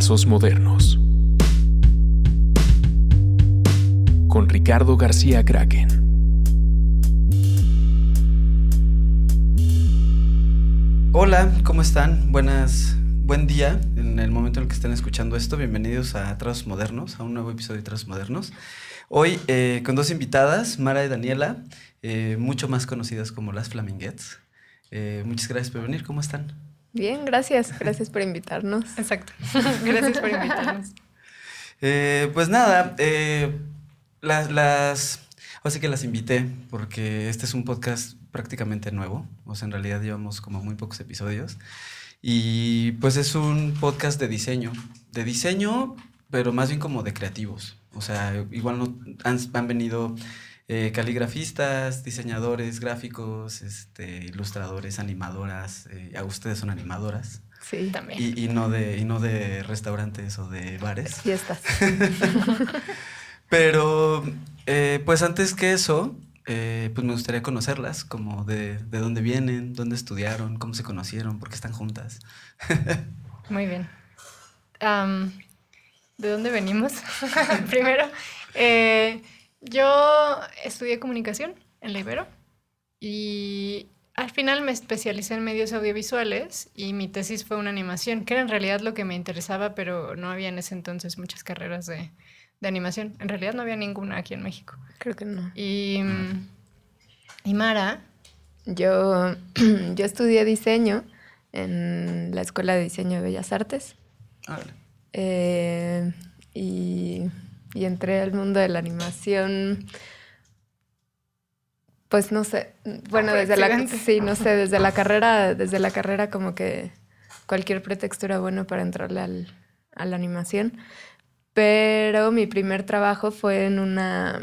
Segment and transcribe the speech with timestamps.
[0.00, 0.98] Trazos Modernos.
[4.28, 5.88] Con Ricardo García Kraken.
[11.12, 12.32] Hola, ¿cómo están?
[12.32, 15.58] Buenas, buen día en el momento en el que estén escuchando esto.
[15.58, 18.54] Bienvenidos a Trazos Modernos, a un nuevo episodio de Trazos Modernos.
[19.10, 21.62] Hoy eh, con dos invitadas, Mara y Daniela,
[22.00, 24.38] eh, mucho más conocidas como las Flaminguettes.
[24.90, 26.69] Eh, muchas gracias por venir, ¿cómo están?
[26.92, 27.78] Bien, gracias.
[27.78, 28.84] Gracias por invitarnos.
[28.98, 29.32] Exacto.
[29.84, 30.88] gracias por invitarnos.
[31.80, 32.96] pues nada,
[34.20, 35.20] las, las,
[35.62, 39.26] así que las invité porque este es un podcast prácticamente nuevo.
[39.46, 41.58] O sea, en realidad llevamos como muy pocos episodios.
[42.22, 44.72] Y pues es un podcast de diseño.
[45.12, 45.96] De diseño,
[46.30, 47.76] pero más bien como de creativos.
[47.94, 50.14] O sea, igual no, han, venido
[50.72, 55.88] eh, caligrafistas, diseñadores gráficos, este, ilustradores, animadoras.
[55.90, 57.42] Eh, a ustedes son animadoras.
[57.60, 58.22] Sí, también.
[58.22, 61.22] Y, y, no de, y no de restaurantes o de bares.
[61.22, 61.60] Fiestas.
[63.48, 64.24] Pero,
[64.66, 69.96] eh, pues antes que eso, pues me gustaría conocerlas, como de, de dónde vienen, dónde
[69.96, 72.20] estudiaron, cómo se conocieron, por qué están juntas.
[73.50, 73.88] Muy bien.
[76.16, 76.92] ¿De dónde venimos?
[77.70, 78.08] Primero,
[78.54, 79.20] eh,
[79.60, 82.26] yo estudié comunicación en la Ibero
[82.98, 88.34] y al final me especialicé en medios audiovisuales y mi tesis fue una animación, que
[88.34, 91.86] era en realidad lo que me interesaba, pero no había en ese entonces muchas carreras
[91.86, 92.10] de,
[92.60, 93.16] de animación.
[93.18, 94.76] En realidad no había ninguna aquí en México.
[94.98, 95.50] Creo que no.
[95.54, 96.00] Y,
[97.44, 98.02] y Mara.
[98.66, 99.34] Yo,
[99.94, 101.04] yo estudié diseño
[101.52, 103.96] en la Escuela de Diseño de Bellas Artes.
[105.12, 106.12] Eh,
[106.54, 107.30] y,
[107.74, 109.86] entré al mundo de la animación.
[112.08, 112.74] Pues no sé,
[113.08, 116.90] bueno, desde la sí, no sé, desde la carrera, desde la carrera como que
[117.46, 119.54] cualquier pretexto era bueno para entrarle al,
[119.94, 120.76] a la animación.
[121.52, 124.40] Pero mi primer trabajo fue en una,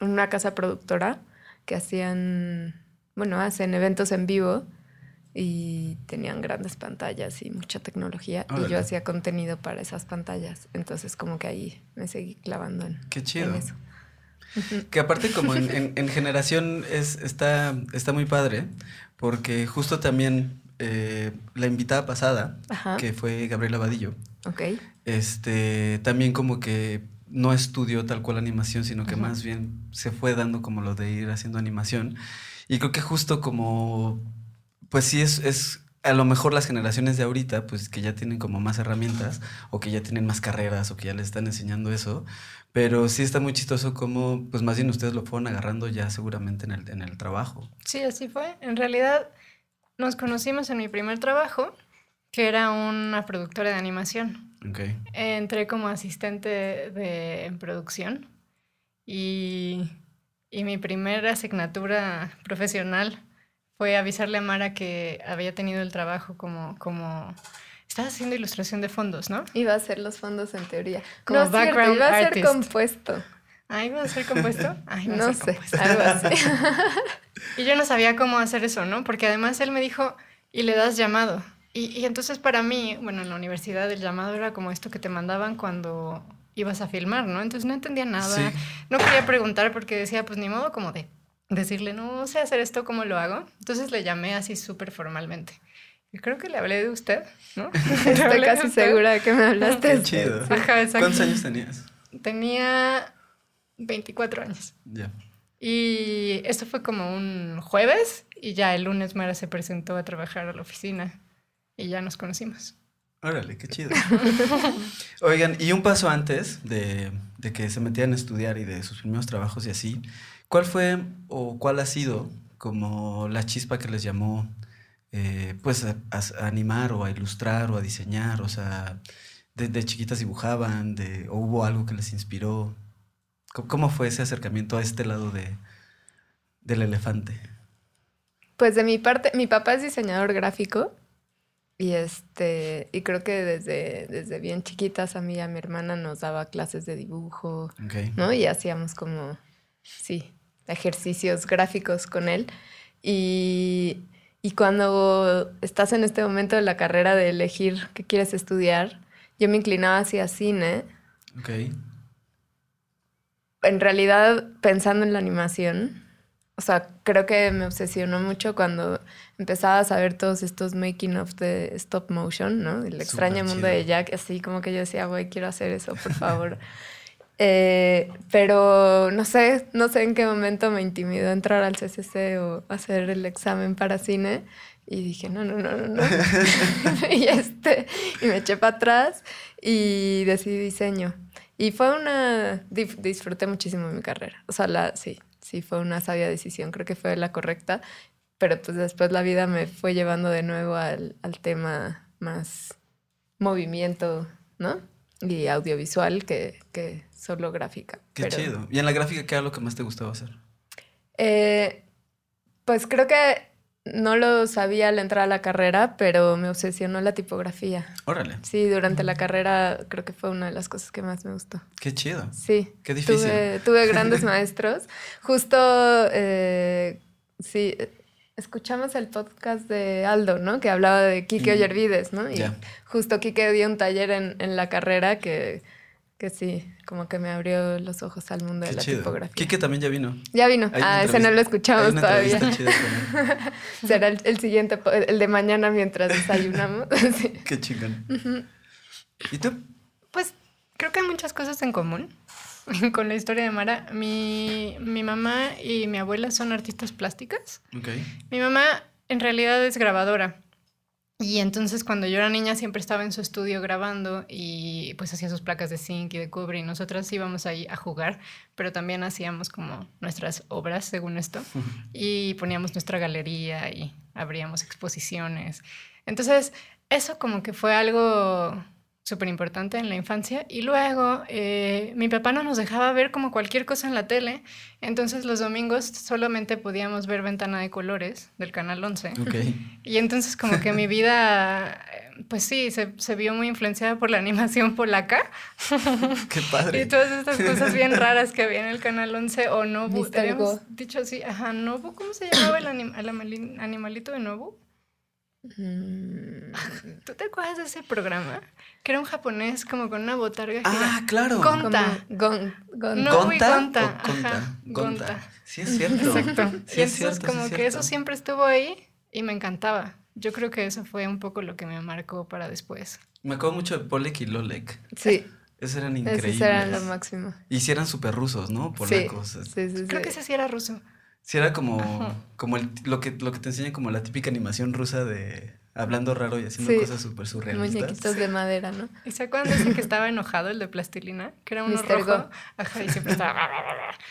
[0.00, 1.18] en una casa productora
[1.64, 2.84] que hacían,
[3.16, 4.64] bueno, hacen eventos en vivo
[5.34, 10.68] y tenían grandes pantallas y mucha tecnología y yo hacía contenido para esas pantallas.
[10.72, 13.52] Entonces como que ahí me seguí clavando en, Qué chido.
[13.54, 13.74] eso.
[14.90, 18.68] Que aparte como en, generación es, está, está muy padre
[19.16, 22.60] porque justo también eh, la invitada pasada,
[22.98, 24.14] que fue Gabriela Vadillo,
[24.46, 24.78] okay.
[25.04, 30.36] este, también como que no estudió tal cual animación, sino que más bien se fue
[30.36, 32.14] dando como lo de ir haciendo animación.
[32.68, 34.20] Y creo que justo como
[34.94, 38.38] pues sí es, es a lo mejor las generaciones de ahorita, pues que ya tienen
[38.38, 39.40] como más herramientas
[39.70, 42.24] o que ya tienen más carreras o que ya les están enseñando eso,
[42.70, 46.66] pero sí está muy chistoso como, pues más bien ustedes lo fueron agarrando ya seguramente
[46.66, 47.68] en el, en el trabajo.
[47.84, 48.54] Sí, así fue.
[48.60, 49.30] En realidad
[49.98, 51.74] nos conocimos en mi primer trabajo,
[52.30, 54.54] que era una productora de animación.
[54.70, 54.96] Okay.
[55.12, 56.48] Entré como asistente
[56.92, 58.28] de, en producción
[59.04, 59.90] y,
[60.50, 63.20] y mi primera asignatura profesional
[63.78, 67.34] fue avisarle a Mara que había tenido el trabajo como, como
[67.94, 69.44] Estás haciendo ilustración de fondos, ¿no?
[69.54, 71.00] Iba a hacer los fondos en teoría.
[71.24, 73.22] Como background iba a ser compuesto.
[73.68, 74.76] Ah, iba a ser compuesto.
[74.86, 76.44] Ay, no, sé, algo así.
[77.56, 79.04] y yo no sabía cómo hacer eso, ¿no?
[79.04, 80.16] Porque además él me dijo,
[80.50, 81.40] y le das llamado.
[81.72, 84.98] Y, y entonces para mí, bueno, en la universidad el llamado era como esto que
[84.98, 86.20] te mandaban cuando
[86.56, 87.42] ibas a filmar, ¿no?
[87.42, 88.52] Entonces no entendía nada.
[88.90, 91.06] No quería preguntar porque decía, pues ni modo como de
[91.54, 93.46] decirle, no sé hacer esto, ¿cómo lo hago?
[93.58, 95.60] Entonces le llamé así súper formalmente.
[96.12, 97.24] Y creo que le hablé de usted,
[97.56, 97.70] ¿no?
[98.06, 99.96] Estoy casi segura de que me hablaste.
[99.96, 100.46] Qué chido.
[100.46, 101.84] ¿Cuántos años tenías?
[102.22, 103.12] Tenía
[103.78, 104.74] 24 años.
[104.84, 105.10] Ya.
[105.58, 110.46] Y esto fue como un jueves y ya el lunes Mara se presentó a trabajar
[110.46, 111.20] a la oficina
[111.76, 112.76] y ya nos conocimos.
[113.22, 113.90] Órale, qué chido.
[115.22, 119.00] Oigan, y un paso antes de, de que se metieran a estudiar y de sus
[119.00, 120.02] primeros trabajos y así,
[120.54, 124.48] ¿Cuál fue o cuál ha sido como la chispa que les llamó
[125.10, 125.96] eh, pues a,
[126.46, 128.40] animar o a ilustrar o a diseñar?
[128.40, 129.00] O sea,
[129.56, 132.72] de, chiquitas dibujaban, de, o hubo algo que les inspiró.
[133.66, 135.56] ¿Cómo, fue ese acercamiento a este lado de,
[136.60, 137.34] del elefante?
[138.56, 140.92] Pues de mi parte, mi papá es diseñador gráfico
[141.78, 145.96] y este y creo que desde, desde bien chiquitas a mí y a mi hermana
[145.96, 147.72] nos daba clases de dibujo,
[148.14, 148.32] ¿no?
[148.32, 149.36] Y hacíamos como,
[149.82, 150.33] sí,
[150.66, 152.46] ejercicios gráficos con él.
[153.02, 154.02] Y,
[154.56, 159.00] cuando estás en este momento de la carrera de elegir qué quieres estudiar,
[159.38, 160.84] yo me inclinaba hacia cine.
[161.38, 161.50] Ok.
[163.62, 166.04] En realidad, pensando en la animación,
[166.56, 169.00] o sea, creo que me obsesionó mucho cuando
[169.38, 172.84] empezaba a saber todos estos making of de stop motion, ¿no?
[172.84, 176.12] El extraño mundo de Jack, así como que yo decía, güey, quiero hacer eso, por
[176.12, 176.58] favor.
[177.38, 182.64] Eh, pero no sé, no sé en qué momento me intimidó entrar al CCC o
[182.68, 184.44] hacer el examen para cine.
[184.86, 186.02] Y dije, no, no, no, no, no.
[187.10, 187.86] y, este,
[188.20, 189.24] y me eché para atrás
[189.60, 191.14] y decidí diseño.
[191.56, 192.66] Y fue una...
[192.70, 194.44] disfruté muchísimo mi carrera.
[194.46, 197.80] O sea, la, sí, sí fue una sabia decisión, creo que fue la correcta,
[198.38, 202.74] pero pues después la vida me fue llevando de nuevo al, tema más
[203.38, 204.26] movimiento,
[204.58, 204.80] ¿no?
[205.20, 208.00] Y audiovisual que, que solo gráfica.
[208.12, 208.68] Qué chido.
[208.70, 210.30] ¿Y en la gráfica qué era lo que más te gustaba hacer?
[211.16, 211.84] Eh,
[212.64, 213.48] pues creo que
[213.84, 217.86] no lo sabía al entrar a la carrera, pero me obsesionó la tipografía.
[218.04, 218.38] Órale.
[218.42, 221.60] Sí, durante la carrera creo que fue una de las cosas que más me gustó.
[221.80, 222.28] Qué chido.
[222.32, 222.74] Sí.
[222.82, 223.30] Qué difícil.
[223.64, 224.84] Tuve, grandes maestros.
[225.22, 225.56] Justo,
[226.12, 227.00] eh,
[227.38, 227.76] sí,
[228.36, 230.60] escuchamos el podcast de Aldo, ¿no?
[230.60, 231.54] Que hablaba de Quique mm.
[231.54, 232.30] Ollervides, ¿no?
[232.30, 232.42] Y
[232.84, 235.62] justo Quique dio un taller en, en la carrera que
[236.18, 239.34] que sí, como que me abrió los ojos al mundo de la tipografía.
[239.34, 240.16] Kike también ya vino.
[240.32, 240.70] Ya vino.
[240.74, 242.38] ah, ese no lo escuchamos todavía.
[243.86, 244.78] Será el, siguiente,
[245.08, 246.86] el de mañana mientras desayunamos.
[247.44, 248.06] Qué chingón.
[249.32, 249.54] ¿Y tú?
[250.10, 250.34] Pues
[250.76, 252.14] creo que hay muchas cosas en común
[252.92, 253.86] con la historia de Mara.
[253.92, 257.60] Mi, mi mamá y mi abuela son artistas plásticas.
[257.76, 258.04] Okay.
[258.30, 258.62] Mi mamá
[259.08, 260.43] en realidad es grabadora.
[261.24, 265.30] Y entonces cuando yo era niña siempre estaba en su estudio grabando y pues hacía
[265.30, 268.20] sus placas de zinc y de cobre y nosotras íbamos ahí a jugar,
[268.54, 271.42] pero también hacíamos como nuestras obras según esto
[271.94, 275.62] y poníamos nuestra galería y abríamos exposiciones.
[276.04, 276.52] Entonces
[276.90, 278.62] eso como que fue algo
[279.04, 280.46] súper importante en la infancia.
[280.48, 284.42] Y luego eh, mi papá no nos dejaba ver como cualquier cosa en la tele.
[284.80, 289.12] Entonces los domingos solamente podíamos ver Ventana de Colores del Canal 11.
[289.82, 291.84] Y entonces como que mi vida,
[292.28, 295.30] pues sí, se, se, vio muy influenciada por la animación polaca.
[296.30, 296.82] Qué padre.
[296.82, 300.06] y todas estas cosas bien raras que había en el Canal 11 o Nobu.
[300.16, 302.66] Habíamos dicho así, ajá, Nobu, ¿cómo se llamaba el,
[302.96, 304.63] el animalito de Nobu?
[305.56, 306.52] Mm.
[307.04, 308.40] ¿Tú te acuerdas de ese programa?
[308.82, 310.62] Que era un japonés como con una botarga.
[310.64, 311.40] Ah, claro.
[311.40, 312.04] Gonta.
[312.08, 314.02] Gon, No, Gonta.
[314.64, 315.20] Gonta.
[315.44, 316.18] Sí, es cierto.
[316.18, 316.42] Exacto.
[316.76, 319.96] y entonces como que eso siempre estuvo ahí y me encantaba.
[320.14, 323.00] Yo creo que eso fue un poco lo que me marcó para después.
[323.22, 324.80] Me acuerdo mucho de Polek y Lolek.
[324.96, 325.26] Sí.
[325.58, 326.36] Esos eran increíbles.
[326.36, 327.34] Esos eran lo máximo.
[327.48, 328.72] Y si eran súper rusos, ¿no?
[328.72, 329.28] Polacos.
[329.28, 330.80] Sí, sí, sí, Creo que ese sí era ruso.
[331.24, 335.06] Sí, era como, como lo, que, lo que te enseña como la típica animación rusa
[335.06, 337.80] de hablando raro y haciendo cosas súper surrealistas.
[337.80, 338.90] Muñequitos de madera, ¿no?
[339.06, 341.32] ¿Y se acuerdan de ese que estaba enojado, el de plastilina?
[341.44, 342.28] Que era uno rojo.
[342.58, 343.48] Ajá, y siempre estaba...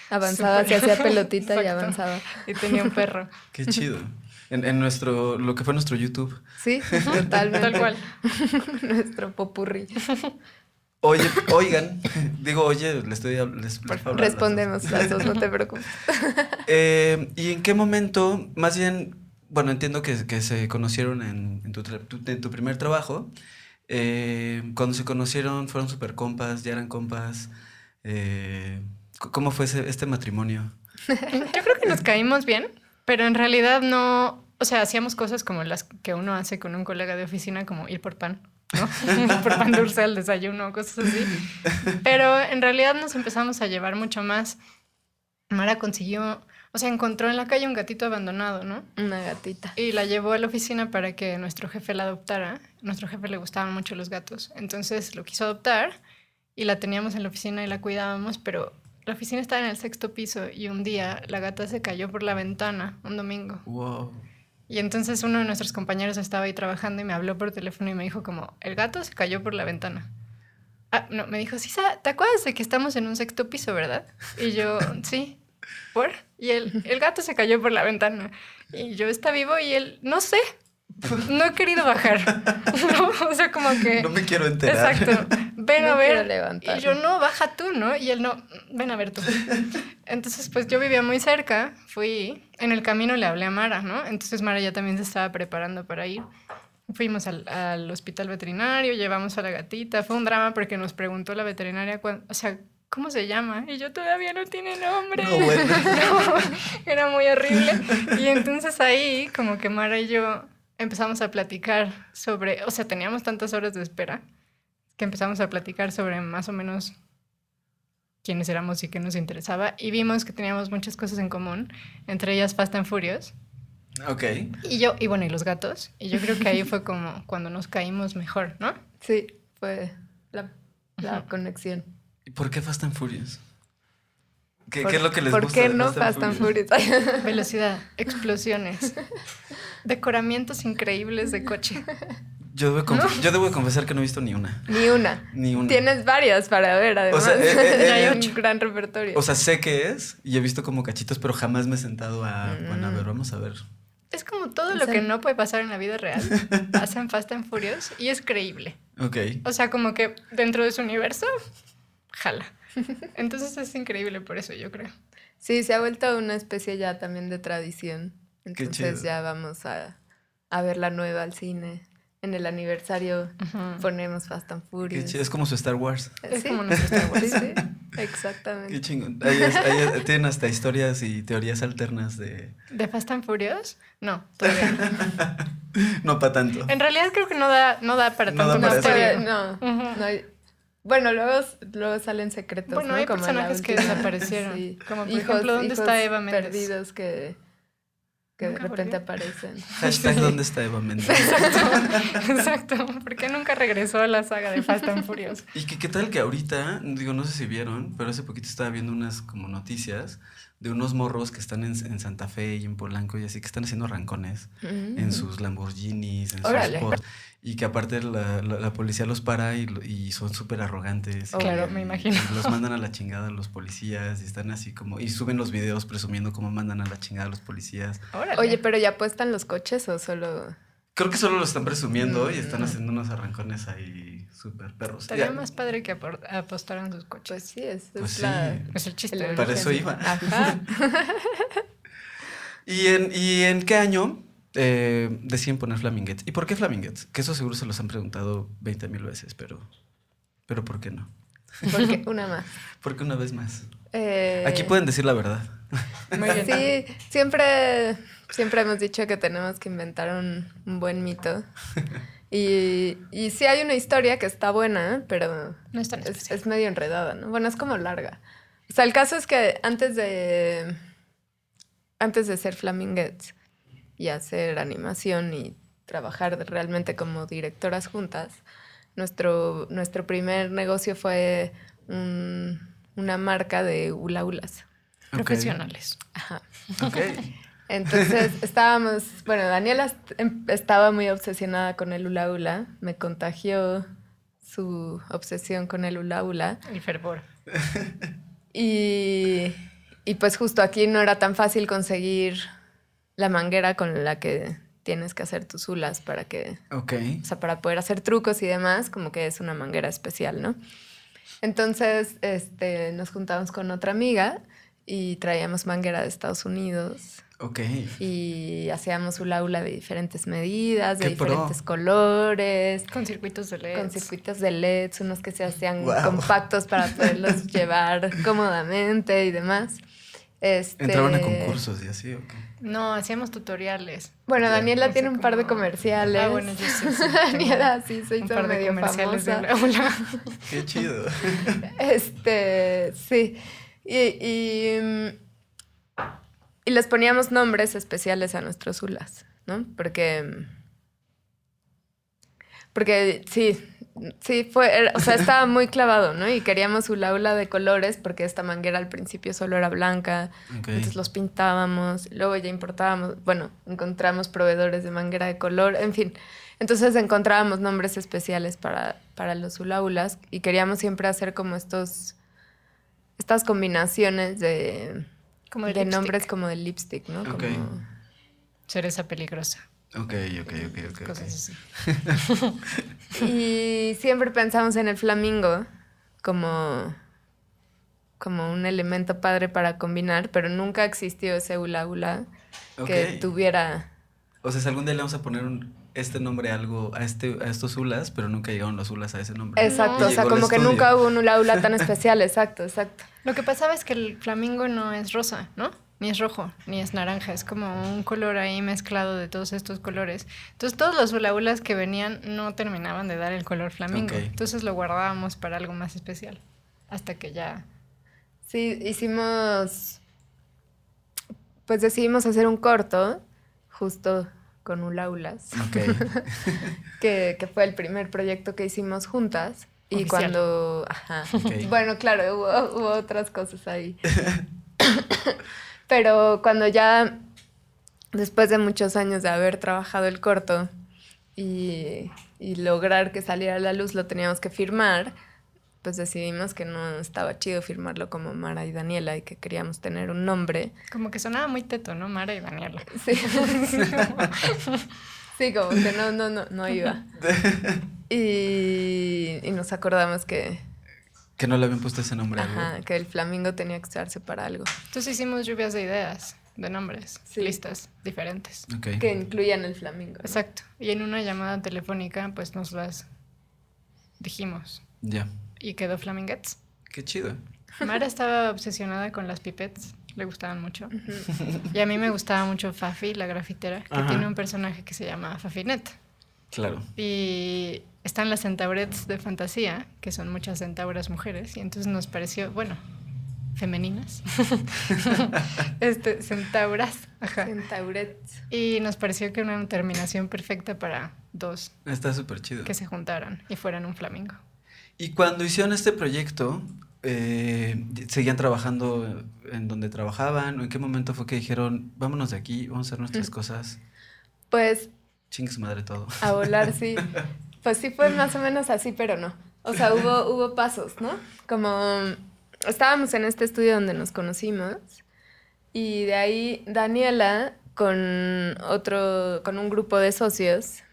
[0.09, 2.19] Avanzaba, se hacía pelotita y avanzaba.
[2.47, 3.29] Y tenía un perro.
[3.51, 3.99] Qué chido.
[4.49, 6.35] En, en, nuestro, lo que fue nuestro YouTube.
[6.57, 7.59] Sí, totalmente.
[7.59, 7.95] Tal cual.
[8.81, 9.85] nuestro popurrí.
[11.05, 11.99] Oye, oigan,
[12.39, 13.81] digo, oye, le estoy les,
[14.15, 15.85] Respondemos las dos, no te preocupes.
[16.67, 19.13] Eh, ¿Y en qué momento, más bien,
[19.49, 23.29] bueno, entiendo que, se conocieron en, tu, tu, primer trabajo.
[23.89, 27.49] Eh, cuando se conocieron, fueron super compas, ya eran compas.
[28.05, 28.81] Eh,
[29.19, 30.71] ¿Cómo fue este matrimonio?
[31.09, 32.67] Yo creo que nos caímos bien,
[33.03, 36.85] pero en realidad no, o sea, hacíamos cosas como las que uno hace con un
[36.85, 38.52] colega de oficina, como ir por pan.
[38.73, 39.41] ¿No?
[39.43, 41.25] por pan dulce al desayuno, cosas así.
[42.03, 44.57] Pero en realidad nos empezamos a llevar mucho más.
[45.49, 48.83] Mara consiguió, o sea, encontró en la calle un gatito abandonado, ¿no?
[48.97, 49.73] Una gatita.
[49.75, 52.59] Y la llevó a la oficina para que nuestro jefe la adoptara.
[52.81, 54.51] nuestro jefe le gustaban mucho los gatos.
[54.55, 56.01] Entonces lo quiso adoptar
[56.55, 58.73] y la teníamos en la oficina y la cuidábamos, pero
[59.05, 62.23] la oficina estaba en el sexto piso y un día la gata se cayó por
[62.23, 63.61] la ventana, un domingo.
[63.65, 64.13] Wow.
[64.67, 67.93] Y entonces uno de nuestros compañeros estaba ahí trabajando y me habló por teléfono y
[67.93, 70.11] me dijo como, el gato se cayó por la ventana.
[70.91, 71.71] Ah, no, me dijo, sí,
[72.03, 74.05] ¿te acuerdas de que estamos en un sexto piso, verdad?
[74.37, 75.37] Y yo, sí,
[75.93, 76.11] ¿por?
[76.37, 78.31] Y él, el gato se cayó por la ventana.
[78.71, 79.57] Y yo, ¿está vivo?
[79.59, 80.37] Y él, no sé,
[81.29, 82.19] no he querido bajar.
[83.29, 84.01] O sea, como que...
[84.01, 84.93] No me quiero enterar.
[84.93, 85.27] Exacto.
[85.55, 86.61] Ven a ver.
[86.61, 87.95] Y yo, no, baja tú, ¿no?
[87.95, 89.21] Y él, no, ven a ver tú.
[90.05, 94.05] Entonces, pues yo vivía muy cerca, fui, en el camino le hablé a Mara, ¿no?
[94.05, 96.21] Entonces Mara ya también se estaba preparando para ir.
[96.93, 100.03] Fuimos al, al hospital veterinario, llevamos a la gatita.
[100.03, 102.57] Fue un drama porque nos preguntó la veterinaria, o sea,
[102.89, 103.65] ¿cómo se llama?
[103.67, 105.23] Y yo todavía no tiene nombre.
[105.23, 105.73] No, bueno.
[106.85, 107.73] era muy horrible.
[108.19, 110.43] Y entonces ahí, como que Mara y yo
[110.77, 114.21] empezamos a platicar sobre, o sea, teníamos tantas horas de espera
[114.97, 116.93] que empezamos a platicar sobre más o menos
[118.23, 119.75] quiénes éramos y qué nos interesaba.
[119.77, 121.71] Y vimos que teníamos muchas cosas en común,
[122.07, 123.33] entre ellas Fast and Furious.
[124.07, 124.23] Ok.
[124.63, 125.91] Y yo, y bueno, y los gatos.
[125.99, 128.73] Y yo creo que ahí fue como cuando nos caímos mejor, ¿no?
[129.01, 129.27] Sí,
[129.59, 129.93] fue
[130.31, 130.51] la,
[130.97, 131.83] la conexión.
[132.25, 133.39] ¿Y por qué Fast and Furious?
[134.71, 135.61] ¿Qué, es lo que les ¿por gusta?
[135.61, 136.67] ¿Por qué no Fast and Furious?
[137.23, 138.95] Velocidad, explosiones,
[139.83, 141.83] decoramientos increíbles de coche.
[142.55, 144.63] Yo debo, yo debo confesar que no he visto ni una.
[144.67, 145.27] Ni una.
[145.33, 145.67] Ni una.
[145.67, 147.23] Tienes varias para ver, además.
[147.23, 149.17] O sea, eh, eh, hay un gran repertorio.
[149.17, 152.23] O sea, sé qué es y he visto como cachitos, pero jamás me he sentado
[152.23, 152.55] a.
[152.67, 153.53] Bueno, a ver, vamos a ver.
[154.11, 156.21] Es como todo lo que no puede pasar en la vida real.
[156.71, 158.77] Pasa en Fast and Furious y es creíble.
[158.99, 159.17] Ok.
[159.43, 161.25] O sea, como que dentro de su universo,
[162.11, 162.45] jala.
[163.15, 164.89] Entonces es increíble por eso, yo creo.
[165.39, 168.13] Sí, se ha vuelto una especie ya también de tradición.
[168.45, 169.97] Entonces ya vamos a,
[170.49, 171.87] a ver la nueva al cine
[172.23, 173.29] en el aniversario
[173.81, 175.13] ponemos Fast and Furious.
[175.13, 176.09] Es como su Star Wars.
[176.23, 177.23] Es como nuestro Star Wars.
[177.31, 177.53] sí, sí,
[178.01, 178.73] exactamente.
[178.73, 179.19] Qué chingón.
[180.05, 182.53] tienen hasta historias y teorías alternas de...
[182.71, 183.77] ¿De Fast and Furious?
[183.99, 185.35] No, todavía no.
[186.03, 186.65] no para tanto.
[186.69, 190.25] En realidad creo que no da, no da para tanto no, no, no hay...
[190.83, 192.73] Bueno, luego, luego salen secretos.
[192.73, 192.95] Bueno, ¿no?
[192.95, 194.55] hay personajes que desaparecieron.
[194.55, 194.79] Sí.
[194.87, 196.43] Como por ejemplo, ¿dónde está Eva Mendes?
[196.43, 197.37] perdidos que
[198.43, 199.59] que de repente aparecen.
[199.79, 201.09] Hashtag ¿dónde está Eva Mendes?
[201.09, 202.85] Exacto, exacto.
[203.03, 205.43] ¿Por qué nunca regresó a la saga de Fast and Furious?
[205.53, 208.69] Y que qué tal que ahorita, digo, no sé si vieron, pero hace poquito estaba
[208.69, 210.19] viendo unas como noticias
[210.59, 213.47] de unos morros que están en, en Santa Fe y en Polanco y así, que
[213.47, 214.97] están haciendo rancones mm.
[214.97, 217.03] en sus Lamborghinis, en sus Sport,
[217.45, 221.31] y que aparte la, la, policía los para y, y son súper arrogantes.
[221.31, 222.17] claro, me imagino.
[222.33, 225.51] los mandan a la chingada a los policías y están así como, y suben los
[225.51, 227.99] videos presumiendo cómo mandan a la chingada a los policías.
[228.37, 230.55] Oye, pero ya apuestan los coches o solo...
[230.93, 232.63] Creo que solo lo están presumiendo y están mm.
[232.63, 235.03] haciendo unos arrancones ahí súper perros.
[235.03, 235.97] Estaría más padre que
[236.29, 237.43] apostaran sus coches.
[237.43, 238.23] Pues sí, es, pues
[238.75, 239.33] es el chiste.
[239.33, 239.93] Para eso iba.
[239.99, 240.61] Ajá.
[242.65, 244.23] ¿Y, en, ¿Y en qué año
[244.55, 246.23] eh, deciden poner Flaminguettes?
[246.27, 247.07] ¿Y por qué Flaminguettes?
[247.07, 249.59] Que eso seguro se los han preguntado 20 mil veces, pero,
[250.45, 251.09] pero ¿por qué no?
[251.71, 252.45] Porque una más.
[252.81, 253.63] Porque una vez más.
[253.91, 255.41] Eh, Aquí pueden decir la verdad.
[256.45, 257.97] Sí, siempre,
[258.29, 261.43] siempre hemos dicho que tenemos que inventar un, buen mito.
[262.29, 265.91] Y, y, sí hay una historia que está buena, pero no es,
[266.31, 267.29] es, medio enredada, ¿no?
[267.29, 268.21] Bueno, es como larga.
[268.69, 270.75] O sea, el caso es que antes de,
[271.99, 273.35] antes de ser Flaminguettes
[273.97, 278.31] y hacer animación y trabajar realmente como directoras juntas,
[278.95, 281.51] nuestro, nuestro primer negocio fue
[281.87, 284.65] una marca de hula hulas.
[285.11, 285.99] Profesionales.
[286.13, 286.41] Ajá.
[287.69, 293.85] Entonces estábamos, bueno, Daniela em, estaba muy obsesionada con el hula hula, me contagió
[294.43, 296.59] su obsesión con el hula hula.
[296.71, 297.21] El fervor.
[298.53, 299.53] Y,
[300.05, 302.37] y pues justo aquí no era tan fácil conseguir
[303.15, 306.57] la manguera con la que tienes que hacer tus hulas para que...
[306.71, 306.93] Ok.
[307.21, 310.55] O sea, para poder hacer trucos y demás, como que es una manguera especial, ¿no?
[311.41, 314.41] Entonces, este, nos juntamos con otra amiga
[314.85, 317.23] y traíamos manguera de Estados Unidos.
[317.39, 317.59] Ok.
[317.99, 322.83] Y hacíamos hula hula de diferentes medidas, de diferentes colores.
[322.91, 323.77] Con circuitos de LED.
[323.77, 329.77] Con circuitos de LED, unos que se hacían compactos para poderlos llevar cómodamente y demás.
[330.39, 330.85] Este...
[330.85, 332.52] ¿Entraban a concursos y así o qué?
[332.63, 334.13] No, hacíamos tutoriales.
[334.25, 336.21] Bueno, Daniela tiene un par de comerciales.
[336.21, 337.03] Ah, bueno, yo sí.
[337.13, 339.41] Daniela sí se hizo medio famosa.
[340.49, 341.05] Qué chido.
[341.77, 343.35] Este, sí.
[343.83, 345.19] Y, y,
[346.63, 349.65] y, les poníamos nombres especiales a nuestros hulas, ¿no?
[349.75, 350.45] Porque.
[352.71, 353.61] Porque sí,
[354.19, 354.91] sí, fue.
[354.95, 356.29] O sea, estaba muy clavado, ¿no?
[356.29, 360.31] Y queríamos hula hula de colores porque esta manguera al principio solo era blanca.
[360.53, 363.23] Entonces los pintábamos, luego ya importábamos.
[363.23, 366.13] Bueno, encontramos proveedores de manguera de color, en fin.
[366.59, 372.15] Entonces encontrábamos nombres especiales para, para los hula hulas y queríamos siempre hacer como estos
[373.17, 375.05] estas combinaciones de,
[375.51, 377.21] como de, nombres como de lipstick, ¿no?
[377.21, 377.53] Okay.
[377.53, 377.81] Como...
[378.67, 379.69] Cereza peligrosa.
[379.95, 381.07] Ok, ok, ok, ok.
[381.07, 381.53] Cosas así.
[383.25, 385.65] y siempre pensamos en el flamingo
[386.23, 386.95] como,
[388.17, 392.25] como un elemento padre para combinar, pero nunca existió ese hula hula
[392.87, 393.91] que tuviera...
[394.41, 397.37] O sea, si algún día le vamos a poner un, este nombre algo a este
[397.41, 399.63] a estos hulas, pero nunca llegaron los hulas a ese nombre.
[399.65, 403.03] Exacto, o sea, como que nunca hubo un hula hula tan especial, exacto, exacto.
[403.23, 405.71] Lo que pasaba es que el flamingo no es rosa, ¿no?
[405.99, 409.79] Ni es rojo, ni es naranja, es como un color ahí mezclado de todos estos
[409.79, 410.27] colores.
[410.51, 414.15] Entonces todos los hula hulas que venían no terminaban de dar el color flamingo.
[414.15, 416.41] Entonces lo guardábamos para algo más especial,
[416.89, 417.65] hasta que ya
[418.53, 419.99] Sí, hicimos,
[421.65, 423.19] pues decidimos hacer un corto,
[423.71, 424.27] justo
[424.61, 425.49] con Ulaulas,
[427.01, 429.67] que, que fue el primer proyecto que hicimos juntas.
[429.89, 431.23] Y cuando, ajá,
[431.67, 433.97] bueno, claro, hubo, hubo otras cosas ahí.
[435.87, 437.19] Pero cuando ya,
[438.11, 440.69] después de muchos años de haber trabajado el corto
[441.35, 445.13] y, y lograr que saliera a la luz, lo teníamos que firmar
[445.83, 450.09] pues decidimos que no estaba chido firmarlo como Mara y Daniela y que queríamos tener
[450.09, 450.71] un nombre.
[450.91, 452.07] Como que sonaba muy teto, ¿no?
[452.07, 452.81] Mara y Daniela.
[453.03, 453.13] Sí.
[455.37, 457.03] sí, como que no, no, no, no iba.
[458.09, 460.59] Y, y nos acordamos que...
[461.37, 462.41] Que no le habían puesto ese nombre.
[462.41, 464.63] Ajá, que el flamingo tenía que usarse para algo.
[464.85, 468.65] Entonces hicimos lluvias de ideas, de nombres, listas diferentes.
[468.81, 470.19] Que incluían el flamingo.
[470.19, 470.63] Exacto.
[470.79, 473.07] Y en una llamada telefónica, pues nos las
[474.19, 474.83] dijimos.
[475.01, 475.27] Ya
[475.63, 476.57] y quedó Flamingets.
[476.91, 477.35] Qué chido.
[477.79, 480.89] Mara estaba obsesionada con las pipets, le gustaban mucho.
[481.73, 485.05] Y a mí me gustaba mucho Fafi, la grafitera, que tiene un personaje que se
[485.05, 485.89] llama Fafinet.
[486.51, 486.83] Claro.
[486.95, 492.51] Y están las centaurets de fantasía, que son muchas centauras mujeres, y entonces nos pareció,
[492.51, 492.77] bueno,
[493.55, 494.23] femeninas.
[495.79, 497.07] este, centauras.
[497.19, 497.45] Ajá.
[497.45, 498.41] Centaurets.
[498.49, 501.71] Y nos pareció que era una terminación perfecta para dos.
[501.85, 502.63] Está súper chido.
[502.63, 504.35] Que se juntaran y fueran un flamingo.
[504.97, 506.61] Y cuando hicieron este proyecto,
[507.03, 510.59] eh, ¿seguían trabajando en donde trabajaban?
[510.59, 513.79] ¿O en qué momento fue que dijeron, vámonos de aquí, vamos a hacer nuestras cosas?
[514.49, 514.89] Pues...
[515.29, 516.07] Chingue su madre todo.
[516.21, 516.95] A volar, sí.
[517.63, 519.33] Pues sí fue más o menos así, pero no.
[519.63, 521.11] O sea, hubo, hubo pasos, ¿no?
[521.47, 522.01] Como
[522.67, 524.77] estábamos en este estudio donde nos conocimos
[525.71, 530.83] y de ahí Daniela con otro, con un grupo de socios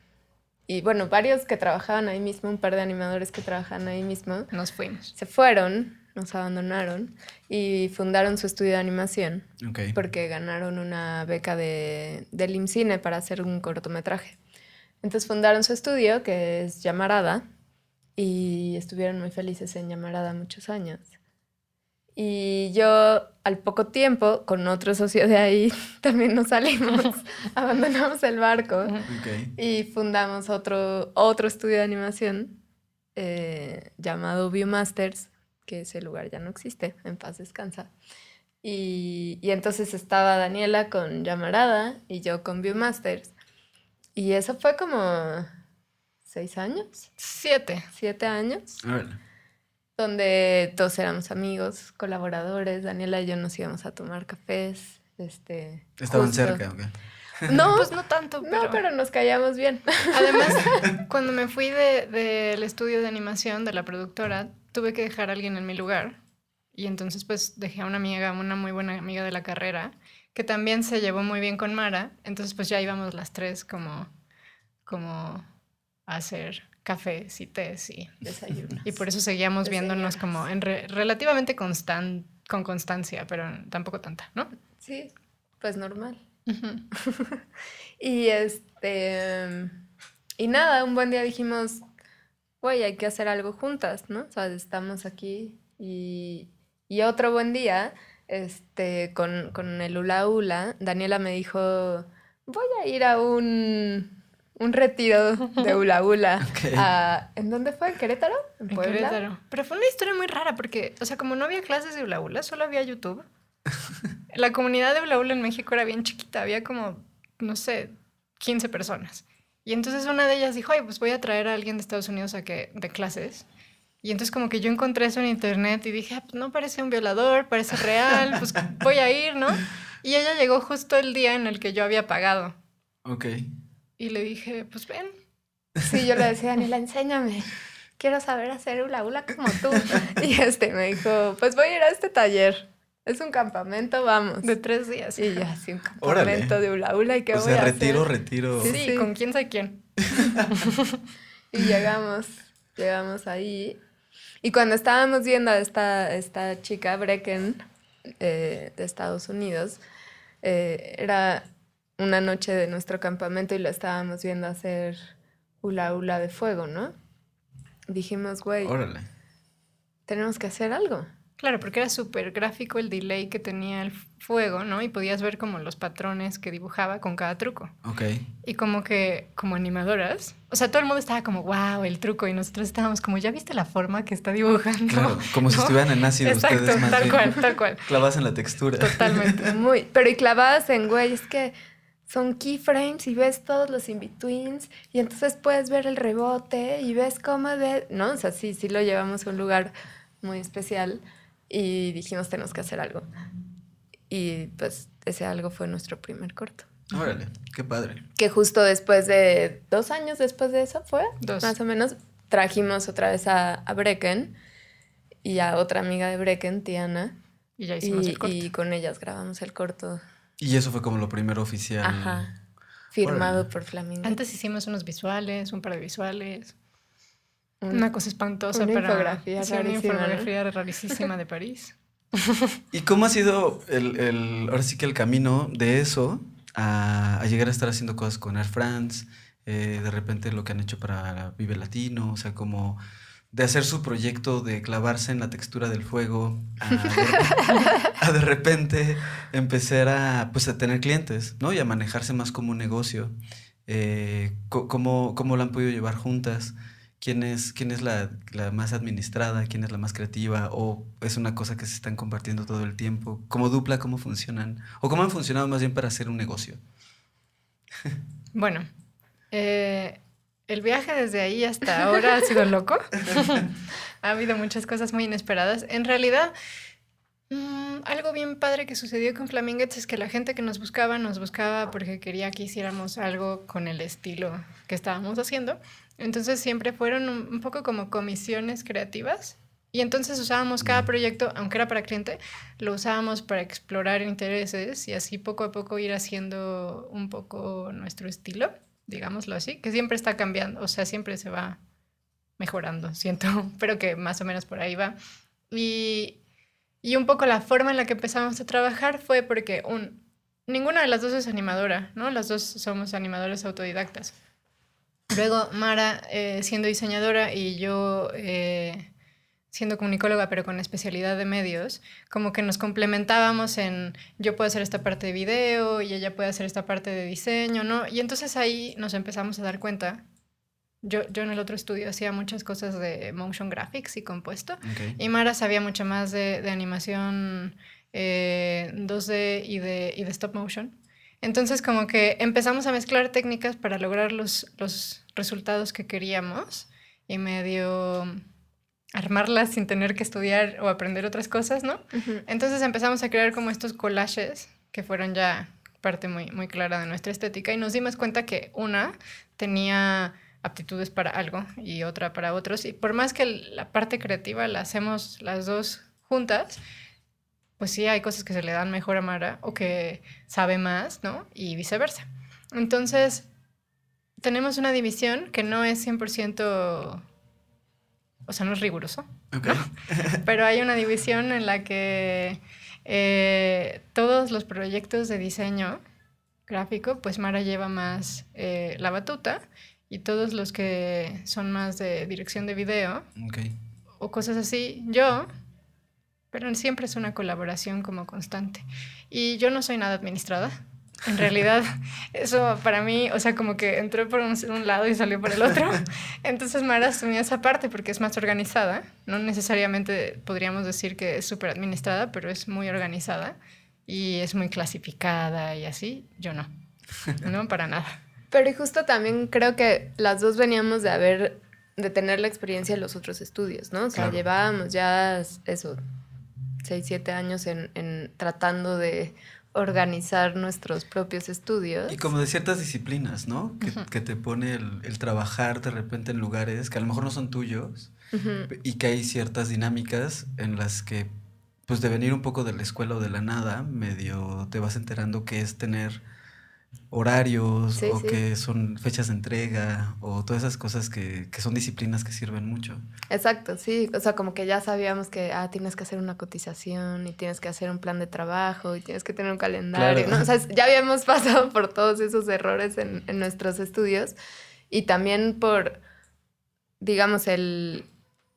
[0.71, 4.47] y bueno, varios que trabajaban ahí mismo, un par de animadores que trabajaban ahí mismo.
[4.53, 5.13] Nos fuimos.
[5.17, 7.17] Se fueron, nos abandonaron
[7.49, 9.43] y fundaron su estudio de animación.
[9.69, 9.93] Okay.
[9.93, 14.39] Porque ganaron una beca de, del IMCINE para hacer un cortometraje.
[15.03, 17.45] Entonces fundaron su estudio, que es Llamarada,
[18.17, 21.01] y estuvieron muy felices en Llamarada muchos años.
[22.15, 27.03] Y yo al poco tiempo, con otro socio de ahí, también nos salimos,
[27.55, 28.87] abandonamos el barco
[29.57, 32.61] y fundamos otro, otro estudio de animación
[33.17, 35.31] eh, llamado Viewmasters,
[35.65, 37.91] que ese lugar ya no existe, en paz descansa.
[38.63, 43.33] Y, y entonces estaba Daniela con Llamarada y yo con Viewmasters.
[44.15, 45.47] Y eso fue como
[46.25, 47.11] seis años.
[47.17, 47.85] Siete.
[47.93, 48.79] Siete años
[50.01, 52.83] donde todos éramos amigos, colaboradores.
[52.83, 55.01] Daniela y yo nos íbamos a tomar cafés.
[55.19, 56.73] Este, ¿Estaban cerca
[57.53, 58.43] No, pues no tanto.
[58.43, 58.65] Pero...
[58.65, 59.83] No, pero nos callamos bien.
[60.15, 60.55] Además,
[61.09, 65.33] cuando me fui del de, estudio de animación de la productora, tuve que dejar a
[65.33, 66.21] alguien en mi lugar.
[66.75, 69.93] Y entonces pues dejé a una amiga, una muy buena amiga de la carrera,
[70.35, 72.13] que también se llevó muy bien con Mara.
[72.25, 74.09] Entonces pues ya íbamos las tres como,
[74.85, 78.85] como a hacer cafés y tés y desayunos.
[78.85, 84.49] Y por eso seguíamos viéndonos como en relativamente constan con constancia, pero tampoco tanta, ¿no?
[84.79, 85.13] Sí,
[85.61, 86.19] pues normal.
[88.01, 89.71] y este
[90.41, 91.83] y nada, un buen día dijimos,
[92.63, 94.21] güey, hay que hacer algo juntas, ¿no?
[94.23, 96.49] O sea, estamos aquí y,
[96.89, 97.93] y otro buen día,
[98.31, 102.05] este, con, con el hula hula, Daniela me dijo,
[102.47, 104.21] voy a ir a un
[104.61, 106.47] un retiro de hula hula.
[107.35, 107.89] ¿En dónde fue?
[107.89, 108.35] ¿En Querétaro?
[108.61, 109.41] ¿En, Querétaro.
[109.49, 112.21] Pero fue una historia muy rara porque, o sea, como no había clases de hula
[112.21, 113.25] hula, solo había YouTube.
[114.35, 117.03] La comunidad de hula hula en México era bien chiquita, había como,
[117.39, 117.91] no sé,
[118.39, 119.25] 15 personas.
[119.65, 122.09] Y entonces una de ellas dijo, ay, pues voy a traer a alguien de Estados
[122.09, 123.47] Unidos a que de clases.
[124.03, 126.83] Y entonces como que yo encontré eso en internet y dije, ah, pues no parece
[126.83, 129.49] un violador, parece real, pues voy a ir, ¿no?
[130.03, 132.55] Y ella llegó justo el día en el que yo había pagado.
[133.03, 133.27] Ok.
[133.99, 135.07] Y le dije, pues ven.
[135.75, 137.43] Sí, yo le decía, Daniela, enséñame.
[137.99, 139.69] Quiero saber hacer hula hula como tú.
[140.23, 142.71] Y este me dijo, pues voy a ir a este taller.
[143.05, 144.43] Es un campamento, vamos.
[144.43, 145.19] De tres días.
[145.19, 147.17] Y ya, sí, un campamento de hula hula.
[147.19, 148.63] ¿Y qué o sea, retiro, retiro.
[148.63, 149.83] Sí, sí, con quién sabe quién.
[151.53, 152.27] y llegamos,
[152.77, 153.79] llegamos ahí.
[154.43, 157.63] Y cuando estábamos viendo a esta, esta chica, Brecken,
[158.19, 159.81] eh, de Estados Unidos,
[160.43, 161.45] eh, era
[161.99, 164.97] una noche de nuestro campamento y lo estábamos viendo hacer
[165.61, 166.95] hula hula de fuego, ¿no?
[167.89, 168.67] Dijimos, güey.
[170.07, 171.07] Tenemos que hacer algo.
[171.41, 174.83] Claro, porque era súper gráfico el delay que tenía el fuego, ¿no?
[174.83, 177.71] Y podías ver como los patrones que dibujaba con cada truco.
[177.87, 178.03] Ok.
[178.45, 182.29] Y como que, como animadoras, o sea, todo el mundo estaba como, wow, el truco,
[182.29, 184.93] y nosotros estábamos como, ¿ya viste la forma que está dibujando?
[184.93, 187.15] Claro, como si estuvieran en ácido Exacto, ustedes más tal bien.
[187.15, 187.77] cual, tal cual.
[187.89, 188.79] Clavadas en la textura.
[188.79, 189.53] Totalmente.
[189.55, 191.55] Muy, pero y clavadas en, güey, es que
[192.07, 197.19] son keyframes y ves todos los in-betweens y entonces puedes ver el rebote y ves
[197.19, 197.87] cómo de...
[197.89, 199.73] No, o sea, sí, sí lo llevamos a un lugar
[200.21, 201.01] muy especial
[201.51, 203.03] y dijimos tenemos que hacer algo.
[204.09, 206.65] Y pues ese algo fue nuestro primer corto.
[206.95, 208.03] Órale, qué padre.
[208.17, 211.43] Que justo después de dos años después de eso fue, Dos.
[211.43, 211.97] más o menos,
[212.29, 214.35] trajimos otra vez a, a Brecken
[215.23, 217.23] y a otra amiga de Brecken, Tiana,
[217.59, 218.35] Y ya hicimos y, el corto.
[218.35, 220.01] y con ellas grabamos el corto.
[220.39, 221.85] Y eso fue como lo primero oficial.
[221.85, 222.43] Ajá.
[222.91, 223.53] Firmado Órale.
[223.53, 224.03] por Flamingo.
[224.07, 226.57] Antes hicimos unos visuales, un par de visuales.
[227.61, 228.89] Un- Una cosa espantosa una para...
[228.89, 231.77] infografía sí, una infografía rarísima de París.
[232.73, 236.21] ¿Y cómo ha sido el, el- ahora sí que el camino de eso
[236.55, 239.07] a, a llegar a estar haciendo cosas con Air France?
[239.47, 242.79] eh, de repente lo que han hecho para Vive Latino, o sea, como
[243.33, 246.79] de hacer su proyecto de clavarse en la textura del fuego, a de,
[248.01, 248.97] a de repente
[249.33, 251.53] empezar a, pues, a tener clientes, ¿no?
[251.53, 253.11] Y a manejarse más como un negocio.
[253.67, 256.55] Eh, ¿cómo, ¿Cómo lo han podido llevar juntas?
[257.01, 259.47] ¿Quién es, quién es la, la más administrada?
[259.47, 260.51] ¿Quién es la más creativa?
[260.53, 263.23] ¿O es una cosa que se están compartiendo todo el tiempo?
[263.29, 263.79] ¿Cómo dupla?
[263.79, 264.63] ¿Cómo funcionan?
[264.83, 266.57] ¿O cómo han funcionado más bien para hacer un negocio?
[268.33, 268.65] Bueno,
[269.33, 270.01] eh,
[270.47, 272.79] el viaje desde ahí hasta ahora ha sido loco.
[274.03, 275.67] ha habido muchas cosas muy inesperadas.
[275.69, 276.33] En realidad,
[277.31, 280.99] mm, algo bien padre que sucedió con Flaminguettes es que la gente que nos buscaba
[280.99, 285.61] nos buscaba porque quería que hiciéramos algo con el estilo que estábamos haciendo.
[286.01, 289.39] Entonces siempre fueron un, poco como comisiones creativas.
[289.71, 292.19] Y entonces usábamos cada proyecto, aunque era para cliente,
[292.59, 298.09] lo usábamos para explorar intereses y así poco a poco ir haciendo un poco nuestro
[298.09, 298.53] estilo,
[298.89, 301.61] digámoslo así, que siempre está cambiando, o sea, siempre se va
[302.37, 303.29] mejorando, siento,
[303.61, 304.97] pero que más o menos por ahí va.
[305.53, 306.23] Y,
[306.83, 310.03] y un poco la forma en la que empezamos a trabajar fue porque un,
[310.49, 312.11] ninguna de las dos es animadora, ¿no?
[312.11, 314.15] Las dos somos animadores autodidactas.
[315.17, 318.93] Luego Mara eh, siendo diseñadora y yo eh,
[319.51, 324.63] siendo comunicóloga pero con especialidad de medios, como que nos complementábamos en yo puedo hacer
[324.63, 327.87] esta parte de video y ella puede hacer esta parte de diseño, ¿no?
[327.89, 330.05] Y entonces ahí nos empezamos a dar cuenta.
[330.83, 334.57] Yo, yo en el otro estudio hacía muchas cosas de motion graphics y compuesto.
[334.99, 337.55] Y Mara sabía mucho más de, de animación
[337.93, 340.80] eh, 2D y de, y de stop motion.
[341.21, 346.69] Entonces como que empezamos a mezclar técnicas para lograr los, los resultados que queríamos
[347.07, 348.07] y medio
[348.93, 351.81] armarlas sin tener que estudiar o aprender otras cosas, ¿no?
[352.27, 355.49] Entonces empezamos a crear como estos collages que fueron ya
[355.81, 358.93] parte muy, muy clara de nuestra estética y nos dimos cuenta que una
[359.37, 364.49] tenía aptitudes para algo y otra para otros y por más que la parte creativa
[364.49, 366.59] la hacemos las dos juntas,
[367.61, 371.01] pues sí hay cosas que se le dan mejor a Mara o que sabe más,
[371.03, 371.27] ¿no?
[371.35, 372.09] Y viceversa.
[372.55, 373.29] Entonces,
[374.23, 377.03] tenemos una división que no es 100%,
[378.25, 379.05] o sea, no es riguroso,
[379.37, 379.49] Ok.
[380.25, 382.41] pero hay una división en la que
[382.87, 385.81] eh, todos los proyectos de diseño
[386.47, 389.43] gráfico, pues Mara lleva más eh, la batuta
[389.91, 393.03] y todos los que son más de dirección de video
[393.99, 395.27] o cosas así, yo,
[396.31, 398.65] pero siempre es una colaboración como constante.
[399.09, 400.51] Y yo no soy nada administrada.
[401.07, 401.63] En realidad,
[402.13, 405.33] eso para mí, o sea, como que entró por un, un lado y salió por
[405.33, 405.71] el otro.
[406.23, 408.83] Entonces Mara asumía esa parte porque es más organizada.
[409.07, 413.37] No necesariamente podríamos decir que es súper administrada, pero es muy organizada
[413.87, 416.07] y es muy clasificada y así.
[416.19, 416.47] Yo no.
[417.25, 417.87] No, para nada.
[418.31, 421.41] Pero y justo también creo que las dos veníamos de haber,
[421.77, 423.85] de tener la experiencia de los otros estudios, ¿no?
[423.87, 424.13] O sea, Claro.
[424.13, 425.77] llevábamos ya eso,
[426.65, 429.15] seis, siete años en, en tratando de
[429.53, 431.93] organizar nuestros propios estudios.
[431.93, 433.59] Y como de ciertas disciplinas, ¿no?
[433.59, 437.05] Que, que te pone el, el trabajar de repente en lugares que a lo mejor
[437.05, 437.93] no son tuyos
[438.65, 441.09] y que hay ciertas dinámicas en las que,
[441.67, 444.77] pues de venir un poco de la escuela o de la nada, medio te vas
[444.77, 446.03] enterando que es tener
[446.93, 448.07] horarios Sí, o sí.
[448.09, 452.47] que son fechas de entrega o todas esas cosas que, que son disciplinas que sirven
[452.47, 452.81] mucho.
[453.11, 453.89] Exacto, sí.
[453.95, 457.41] O sea, como que ya sabíamos que ah, tienes que hacer una cotización y tienes
[457.41, 460.17] que hacer un plan de trabajo y tienes que tener un calendario, Claro.
[460.17, 460.23] ¿no?
[460.23, 464.15] O sea, ya habíamos pasado por todos esos errores en, en nuestros estudios
[464.69, 465.81] y también por,
[466.81, 467.85] digamos, el,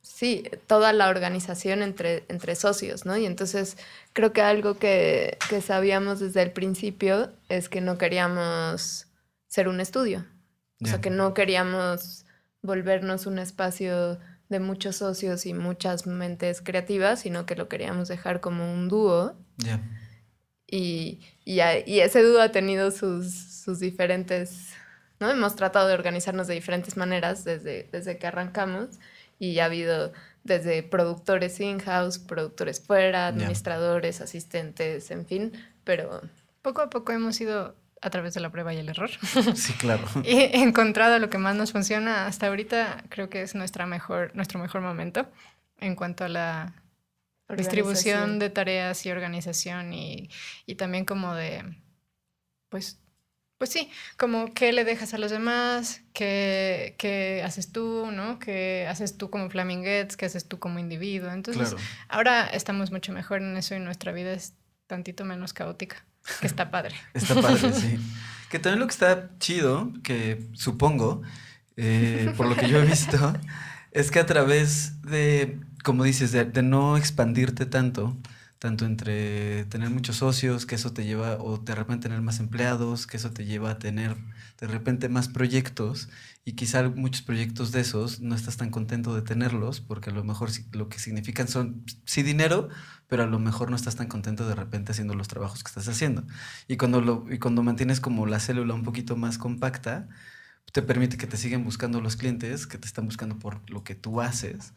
[0.04, 3.18] sí, toda la organización entre, entre socios, ¿no?
[3.18, 3.78] Y entonces
[4.12, 9.08] creo que algo que, que sabíamos desde el principio es que no queríamos
[9.48, 10.26] ser un estudio.
[10.82, 12.26] O sea, que no queríamos
[12.62, 18.42] volvernos un espacio de muchos socios y muchas mentes creativas, sino que lo queríamos dejar
[18.42, 19.34] como un dúo.
[20.68, 24.74] Y, y, y, ese dúo ha tenido sus, sus, diferentes,
[25.22, 25.32] ¿no?
[25.32, 29.00] Hemos tratado de organizarnos de diferentes maneras desde, desde que arrancamos
[29.44, 30.14] y ha habido
[30.46, 35.52] desde productores in-house, productores fuera, administradores, asistentes, en fin,
[35.84, 36.22] pero...
[36.62, 39.10] Poco a poco hemos ido a través de la prueba y el error.
[39.56, 40.06] Sí, claro.
[40.24, 44.60] y encontrado lo que más nos funciona hasta ahorita, creo que es nuestra mejor, nuestro
[44.60, 45.28] mejor momento
[45.78, 46.74] en cuanto a la
[47.50, 50.30] distribución de tareas y organización y,
[50.66, 51.66] y también como de,
[52.70, 53.03] pues,
[53.64, 58.38] pues sí, como qué le dejas a los demás, qué, qué haces tú, ¿no?
[58.38, 61.32] ¿Qué haces tú como Flaminguettes, qué haces tú como individuo.
[61.32, 61.74] Entonces,
[62.10, 66.04] ahora estamos mucho mejor en eso y nuestra vida es tantito menos caótica.
[66.42, 66.94] Que está padre.
[67.14, 67.98] está padre, sí.
[68.50, 71.22] Que también lo que está chido, que supongo,
[71.78, 73.34] eh, por lo que yo he visto,
[73.92, 78.18] es que a través de, como dices, de, de, no expandirte tanto,
[78.64, 83.08] tanto entre tener muchos socios, que eso te lleva, o de repente tener más empleados,
[83.08, 84.16] que eso te lleva a tener
[84.58, 86.08] de repente más proyectos,
[86.46, 90.24] y quizá muchos proyectos de esos no estás tan contento de tenerlos, porque a lo
[90.24, 92.70] mejor lo que significan son, sí, dinero,
[93.10, 95.90] pero a lo mejor no estás tan contento de repente haciendo los trabajos que estás
[95.90, 96.24] haciendo.
[96.70, 100.08] Y cuando, lo, y cuando mantienes como la célula un poquito más compacta,
[100.72, 103.94] te permite que te sigan buscando los clientes, que te están buscando por lo que
[103.96, 104.74] tú haces,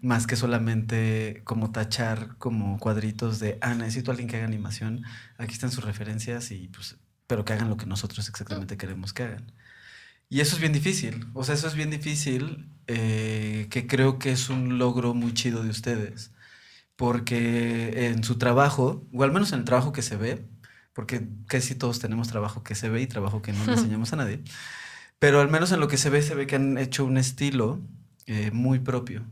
[0.00, 5.02] más que solamente como tachar como cuadritos de, ah, necesito a alguien que haga animación,
[5.36, 9.24] aquí están sus referencias, y pues, pero que hagan lo que nosotros exactamente queremos que
[9.24, 9.52] hagan.
[10.30, 14.32] Y eso es bien difícil, o sea, eso es bien difícil, eh, que creo que
[14.32, 16.30] es un logro muy chido de ustedes
[16.96, 20.46] porque en su trabajo, o al menos en el trabajo que se ve,
[20.92, 24.16] porque casi todos tenemos trabajo que se ve y trabajo que no le enseñamos a
[24.16, 24.42] nadie,
[25.24, 27.80] pero al menos en lo que se ve, se ve que han hecho un estilo
[28.26, 29.24] eh, muy propio.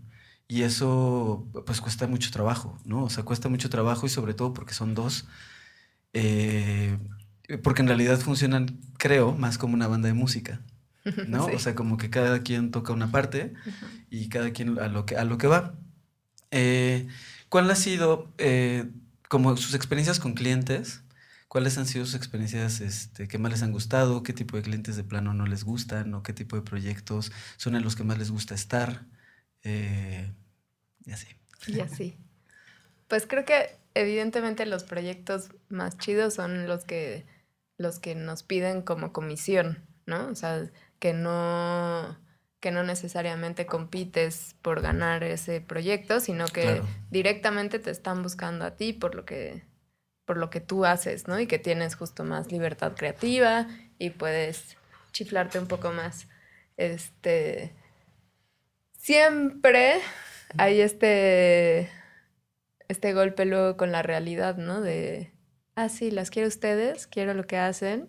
[0.49, 3.05] Y eso pues cuesta mucho trabajo, ¿no?
[3.05, 5.27] O sea, cuesta mucho trabajo y sobre todo porque son dos,
[6.15, 6.97] eh,
[7.63, 10.63] porque en realidad funcionan, creo, más como una banda de música,
[11.29, 11.45] ¿no?
[11.55, 13.53] O sea, como que cada quien toca una parte
[14.09, 15.75] y cada quien a lo que, a lo que va.
[16.53, 17.07] Eh,
[17.51, 18.91] ¿Cuál ha sido, eh,
[19.29, 21.02] como sus experiencias con clientes?
[21.53, 24.23] ¿Cuáles han sido sus experiencias este, que más les han gustado?
[24.23, 26.15] ¿Qué tipo de clientes de plano no les gustan?
[26.15, 29.05] ¿O qué tipo de proyectos son en los que más les gusta estar?
[29.63, 30.33] Eh,
[31.05, 31.29] y así.
[31.67, 32.17] Y así.
[33.07, 37.27] Pues creo que evidentemente los proyectos más chidos son los que,
[37.77, 40.29] los que nos piden como comisión, ¿no?
[40.29, 42.19] O sea, que no
[42.61, 48.77] que no necesariamente compites por ganar ese proyecto, sino que directamente te están buscando a
[48.77, 49.71] ti por lo que
[50.33, 51.39] por lo que tú haces, ¿no?
[51.39, 53.67] Y que tienes justo más libertad creativa
[53.99, 54.79] y puedes
[55.13, 56.27] chiflarte un poco más.
[56.79, 57.75] Este
[58.97, 60.01] siempre
[60.57, 61.91] hay este
[62.89, 64.81] este golpe luego con la realidad, ¿no?
[64.81, 65.35] De
[65.75, 68.09] ah, sí, las quiero ustedes, quiero lo que hacen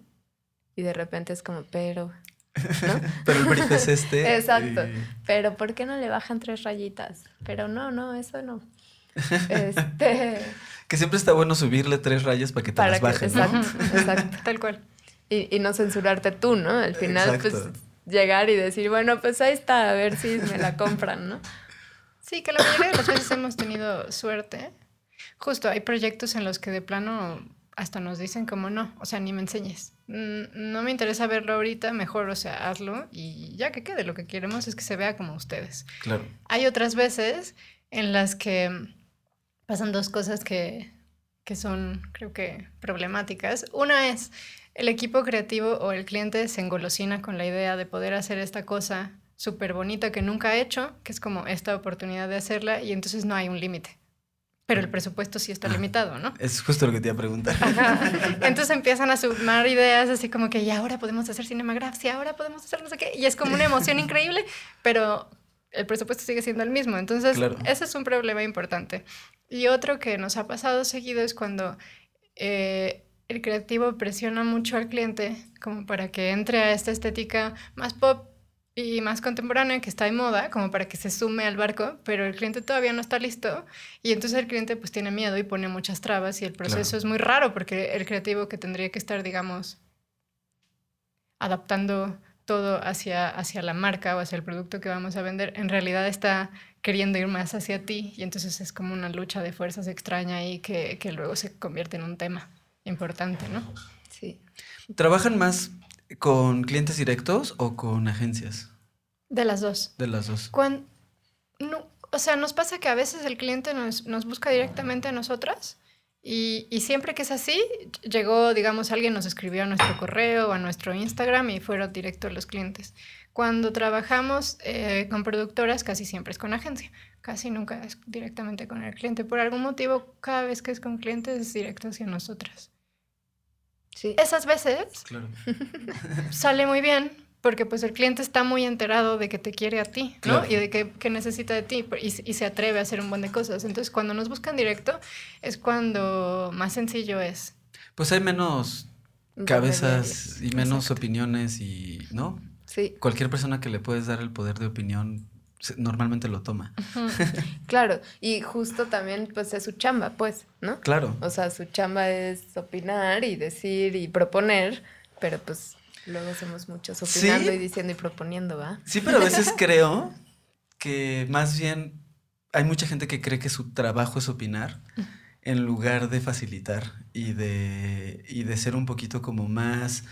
[0.78, 2.14] y de repente es como, pero
[3.26, 4.34] Pero el brief es este.
[4.38, 4.84] Exacto.
[5.26, 7.26] Pero ¿por qué no le bajan tres rayitas?
[7.44, 8.62] Pero no, no, eso no.
[9.50, 10.40] Este...
[10.94, 13.36] que siempre está bueno subirle tres rayas para que te las bajes.
[13.36, 14.38] Exacto, exacto.
[14.44, 14.80] Tal cual.
[15.28, 16.70] Y, y, no censurarte tú, ¿no?
[16.70, 17.56] Al final, pues
[18.06, 21.40] llegar y decir, bueno, pues ahí está, a ver si me la compran, ¿no?
[22.22, 24.70] Sí, que la mayoría de las veces hemos tenido suerte.
[25.40, 27.44] Justo, hay proyectos en los que de plano
[27.76, 29.94] hasta nos dicen como no, o sea, ni me enseñes.
[30.06, 34.04] Mm, no me interesa verlo ahorita, mejor, o sea, hazlo y ya que quede.
[34.04, 35.88] Lo que queremos es que se vea como ustedes.
[36.04, 36.24] Claro.
[36.50, 37.56] Hay otras veces
[37.90, 38.70] en las que
[39.66, 40.92] pasan dos cosas que,
[41.44, 43.66] que son, creo que, problemáticas.
[43.74, 44.32] Una es
[44.74, 48.66] el equipo creativo o el cliente se engolosina con la idea de poder hacer esta
[48.66, 52.92] cosa súper bonita que nunca ha hecho, que es como esta oportunidad de hacerla, y
[52.92, 53.98] entonces no hay un límite
[54.66, 56.34] pero el presupuesto sí está limitado, ¿no?
[56.40, 57.56] Es justo lo que te iba a preguntar.
[58.42, 62.64] Entonces empiezan a sumar ideas así como que, y ahora podemos hacer cinemagrafía, ahora podemos
[62.64, 64.46] hacer no sé qué, y es como una emoción increíble,
[64.82, 65.30] pero
[65.74, 66.98] el presupuesto sigue siendo el mismo.
[66.98, 69.04] Entonces, ese es un problema importante.
[69.50, 71.78] Y otro que nos ha pasado seguido es cuando
[72.36, 77.94] eh, el creativo presiona mucho al cliente como para que entre a esta estética más
[77.94, 78.30] pop
[78.76, 82.26] y más contemporánea que está de moda, como para que se sume al barco, pero
[82.26, 83.66] el cliente todavía no está listo
[84.02, 87.06] y entonces el cliente pues tiene miedo y pone muchas trabas y el proceso es
[87.06, 89.80] muy raro porque el creativo que tendría que estar, digamos,
[91.38, 95.70] adaptando todo hacia, hacia la marca o hacia el producto que vamos a vender, en
[95.70, 96.52] realidad está
[96.82, 100.60] queriendo ir más hacia ti y entonces es como una lucha de fuerzas extraña ahí
[100.60, 102.50] que, que luego se convierte en un tema
[102.84, 103.64] importante, ¿no?
[104.10, 104.42] Sí.
[104.96, 105.72] ¿Trabajan más
[106.20, 108.70] con clientes directos o con agencias?
[109.30, 109.96] De las dos.
[109.98, 110.50] De las dos.
[110.50, 110.86] Cuando,
[111.60, 115.12] no, o sea, nos pasa que a veces el cliente nos, nos busca directamente a
[115.12, 115.78] nosotras
[116.26, 117.62] y, y, siempre que es así,
[118.02, 122.28] llegó, digamos, alguien nos escribió a nuestro correo o a nuestro Instagram y fueron directo
[122.28, 122.94] a los clientes.
[123.34, 128.84] Cuando trabajamos eh, con productoras, casi siempre es con agencia, casi nunca es directamente con
[128.84, 129.26] el cliente.
[129.26, 132.72] Por algún motivo, cada vez que es con clientes es directo hacia nosotras.
[133.94, 134.16] Sí.
[134.18, 135.28] Esas veces Claro.
[136.32, 137.12] sale muy bien
[137.44, 140.22] porque pues el cliente está muy enterado de que te quiere a ti, ¿no?
[140.22, 140.46] Claro.
[140.50, 143.22] Y de que, que necesita de ti y, y se atreve a hacer un buen
[143.22, 143.66] de cosas.
[143.66, 144.98] Entonces, cuando nos buscan directo
[145.42, 147.56] es cuando más sencillo es.
[147.96, 148.88] Pues hay menos
[149.46, 151.02] cabezas y menos Exacto.
[151.02, 152.42] opiniones y, ¿no?
[152.66, 155.28] Sí, Cualquier persona que le puedes dar el poder de opinión
[155.76, 156.74] normalmente lo toma.
[157.68, 158.00] claro.
[158.22, 160.80] Y justo también, pues es su chamba, pues, ¿no?
[160.80, 161.14] Claro.
[161.20, 164.82] O sea, su chamba es opinar y decir y proponer,
[165.20, 167.20] pero pues luego somos muchos Sí.
[167.30, 168.80] opinando y diciendo y proponiendo, ¿va?
[168.86, 170.14] Sí, pero a veces creo
[170.80, 172.02] que más bien
[172.52, 174.82] hay mucha gente que cree que su trabajo es opinar
[175.42, 180.04] en lugar de facilitar y de, y de ser un poquito como más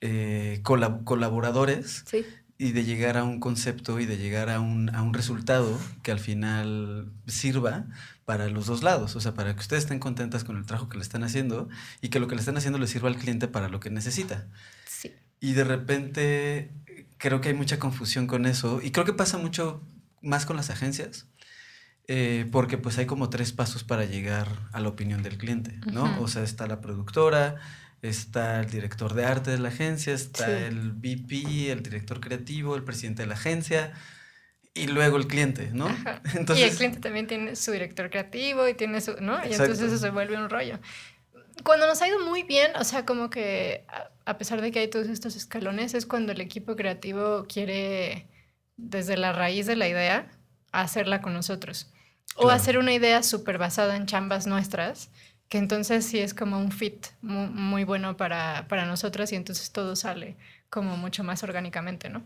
[0.00, 2.26] eh, colab- colaboradores Sí,
[2.58, 6.10] y de llegar a un concepto y de llegar a un, a un resultado que
[6.10, 7.86] al final sirva
[8.24, 10.96] para los dos lados, o sea, para que ustedes estén contentas con el trabajo que
[10.96, 11.68] le están haciendo
[12.00, 14.46] y que lo que le están haciendo le sirva al cliente para lo que necesita.
[14.86, 15.12] Sí.
[15.40, 16.70] Y de repente
[17.18, 19.82] creo que hay mucha confusión con eso y creo que pasa mucho
[20.22, 21.26] más con las agencias.
[22.08, 26.20] eh, porque pues hay como tres pasos para llegar a la opinión del cliente, ¿no?
[26.22, 27.56] O sea, está la productora,
[28.00, 30.52] está el director de arte de la agencia, está Sí.
[30.52, 33.92] el VP, el director creativo, el presidente de la agencia
[34.72, 35.88] y luego el cliente, ¿no?
[35.88, 36.22] Ajá.
[36.34, 39.34] Entonces, y el cliente también tiene su director creativo y tiene su, ¿no?
[39.42, 39.64] Y Exacto.
[39.72, 40.78] entonces eso se vuelve un rollo.
[41.64, 43.84] Cuando nos ha ido muy bien, o sea, como que
[44.24, 48.26] a, pesar de que hay todos estos escalones, es cuando el equipo creativo quiere,
[48.76, 50.30] desde la raíz de la idea,
[50.72, 51.90] hacerla con nosotros.
[52.34, 52.56] O Claro.
[52.56, 55.10] hacer una idea súper basada en chambas nuestras,
[55.48, 59.70] que entonces sí es como un fit muy, muy bueno para, para nosotras y entonces
[59.72, 60.36] todo sale
[60.68, 62.22] como mucho más orgánicamente, ¿no?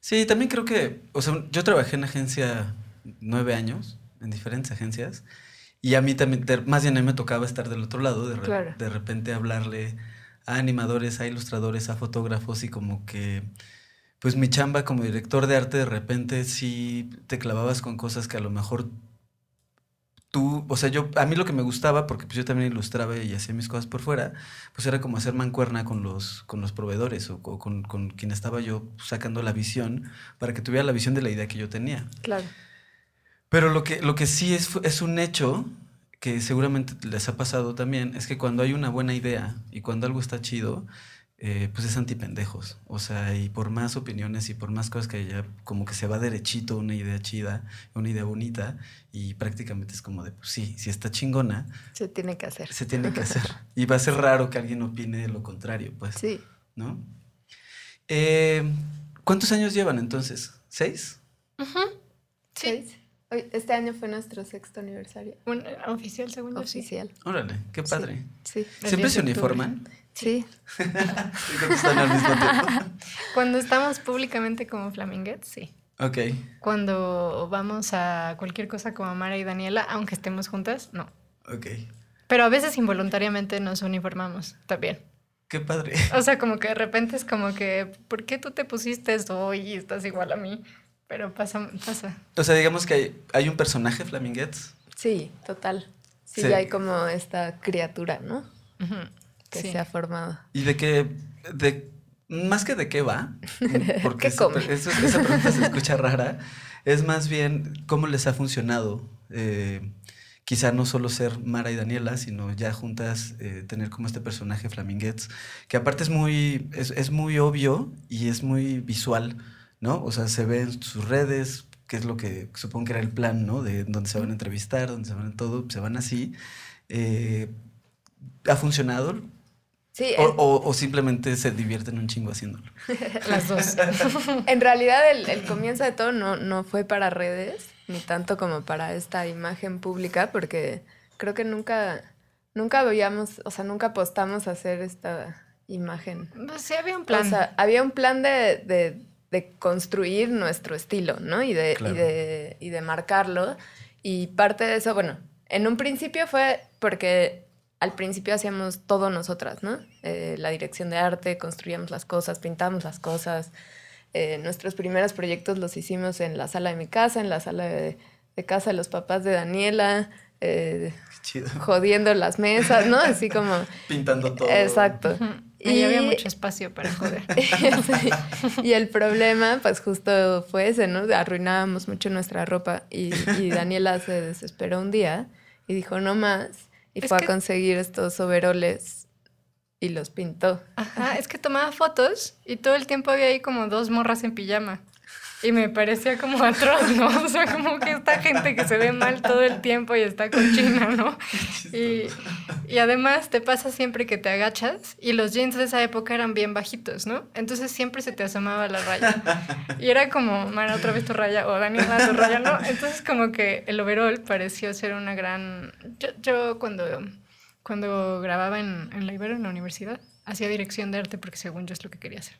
[0.00, 2.74] Sí, también creo que, o sea, yo trabajé en agencia
[3.20, 5.24] nueve años, en diferentes agencias,
[5.82, 8.28] y a mí también, de- más bien a mí me tocaba estar del otro lado,
[8.28, 8.74] de, re- Claro.
[8.78, 9.96] de repente hablarle
[10.46, 13.42] a animadores, a ilustradores, a fotógrafos, y como que,
[14.20, 18.36] pues mi chamba como director de arte, de repente sí te clavabas con cosas que
[18.36, 18.90] a lo mejor
[20.30, 23.16] tú, o sea, yo, a mí lo que me gustaba, porque pues yo también ilustraba
[23.16, 24.32] y hacía mis cosas por fuera,
[24.74, 28.30] pues era como hacer mancuerna con los, con los proveedores o, co- con, con quien
[28.30, 31.68] estaba yo sacando la visión para que tuviera la visión de la idea que yo
[31.68, 32.06] tenía.
[32.22, 32.44] claro.
[33.50, 35.66] Pero lo que, lo que sí es, es un hecho
[36.20, 40.06] que seguramente les ha pasado también, es que cuando hay una buena idea y cuando
[40.06, 40.86] algo está chido,
[41.38, 42.76] eh, pues es antipendejos.
[42.86, 46.06] O sea, y por más opiniones y por más cosas que haya, como que se
[46.06, 48.76] va derechito una idea chida, una idea bonita,
[49.12, 52.72] y prácticamente es como de, pues sí, si está chingona, Se tiene que hacer.
[52.72, 53.42] se tiene que hacer.
[53.74, 56.14] Y va a ser raro que alguien opine lo contrario, pues.
[56.16, 56.40] Sí,
[56.76, 56.98] ¿No?
[58.08, 58.62] Eh,
[59.24, 60.52] ¿Cuántos años llevan entonces?
[60.68, 61.18] ¿Seis?
[61.58, 61.78] Ujú.
[62.54, 62.66] Sí.
[62.84, 62.96] seis.
[63.30, 66.80] Hoy- Este año fue nuestro sexto aniversario Un, oficial, según yo, sí.
[66.80, 67.10] oficial.
[67.24, 68.24] Órale, qué padre.
[68.44, 69.84] Sí, ¿Siempre 10 se uniforman?
[70.12, 70.44] sí.
[70.76, 70.84] Sí,
[71.58, 72.96] creo que están al mismo tiempo.
[73.34, 75.74] Cuando estamos públicamente como Flaminguettes, sí.
[76.00, 76.18] Ok.
[76.58, 81.08] Cuando vamos a cualquier cosa como Mara y Daniela, aunque estemos juntas, no.
[81.52, 81.66] Ok.
[82.26, 84.98] Pero a veces involuntariamente nos uniformamos también.
[85.48, 85.94] Qué padre.
[86.14, 89.52] O sea, como que de repente es como que, ¿por qué tú te pusiste eso
[89.54, 90.62] y estás igual a mí?
[91.10, 92.16] Pero pasa, pasa.
[92.36, 94.74] O sea, digamos que hay, hay un personaje Flaminguettes.
[94.96, 95.92] Sí, total.
[96.24, 96.46] Sí, Sí.
[96.52, 98.38] hay como esta criatura, ¿no?
[98.80, 98.94] Ujú.
[99.50, 99.72] Que Sí.
[99.72, 100.38] se ha formado.
[100.52, 101.10] ¿Y de qué?
[101.52, 101.90] De,
[102.28, 103.32] más que de qué va,
[104.04, 104.64] porque ¿Qué esa, come?
[104.72, 106.38] eso- esa pregunta se escucha rara,
[106.84, 109.02] es más bien cómo les ha funcionado.
[109.32, 109.92] eh,
[110.44, 114.68] quizá no solo ser Mara y Daniela, sino ya juntas eh, tener como este personaje
[114.68, 115.28] Flaminguettes,
[115.68, 119.36] que aparte es muy, es, es muy obvio y es muy visual,
[119.80, 120.02] ¿no?
[120.04, 123.10] O sea, se ve en sus redes, que es lo que supongo que era el
[123.10, 123.62] plan, ¿no?
[123.62, 126.32] De donde se van a entrevistar, donde se van a todo, se van así.
[126.88, 127.48] Eh,
[128.48, 129.20] ¿Ha funcionado?
[129.92, 132.64] Sí, O, o- o simplemente se divierten un chingo haciéndolo.
[133.28, 133.76] Las dos.
[134.46, 138.62] En realidad el, el comienzo de todo no, no fue para redes, ni tanto como
[138.62, 140.82] para esta imagen pública, porque
[141.16, 142.02] creo que nunca,
[142.54, 146.30] nunca veíamos, o sea, nunca apostamos a hacer esta imagen.
[146.46, 147.26] Pues sí, había un plan.
[147.26, 148.62] O sea, había un plan de,
[149.58, 151.42] construir nuestro estilo, ¿no?
[151.42, 153.56] Y de, y, de, y de marcarlo.
[154.02, 157.46] Y parte de eso, bueno, en un principio fue porque
[157.80, 159.78] al principio hacíamos todo nosotras, ¿no?
[160.02, 163.52] Eh, la dirección de arte, construíamos las cosas, pintábamos las cosas.
[164.12, 167.64] Eh, nuestros primeros proyectos los hicimos en la sala de mi casa, en la sala
[167.64, 167.98] de,
[168.46, 170.10] casa de los papás de Daniela,
[170.40, 170.92] eh,
[171.58, 172.98] jodiendo las mesas, ¿no?
[172.98, 173.54] Así como...
[173.88, 174.48] Pintando todo.
[174.50, 175.16] Exacto.
[175.62, 177.22] Y había mucho espacio para joder.
[178.62, 181.00] Y el problema, pues justo fue ese, ¿no?
[181.14, 185.28] Arruinábamos mucho nuestra ropa y, y Daniela se desesperó un día
[185.66, 189.06] y dijo, no más y fue a conseguir estos overoles
[189.80, 190.62] y los pintó.
[190.76, 194.34] Ajá, es que tomaba fotos y todo el tiempo había ahí como dos morras en
[194.34, 194.80] pijama.
[195.42, 197.08] Y me parecía como atroz, ¿no?
[197.24, 200.30] O sea, como que esta gente que se ve mal todo el tiempo y está
[200.30, 201.16] cochina, ¿no?
[201.72, 202.06] Y,
[202.68, 206.34] y, además te pasa siempre que te agachas y los jeans de esa época eran
[206.34, 207.28] bien bajitos, ¿no?
[207.34, 209.22] Entonces siempre se te asomaba la raya.
[209.78, 212.58] Y era como, Mara, otra vez tu raya, o Daniela, tu raya, ¿no?
[212.64, 215.72] Entonces como que el overall pareció ser una gran...
[215.98, 216.84] Yo, yo cuando,
[217.70, 221.68] cuando grababa en, en la Ibero, en la universidad, hacía dirección de arte porque según
[221.68, 222.34] yo es lo que quería hacer.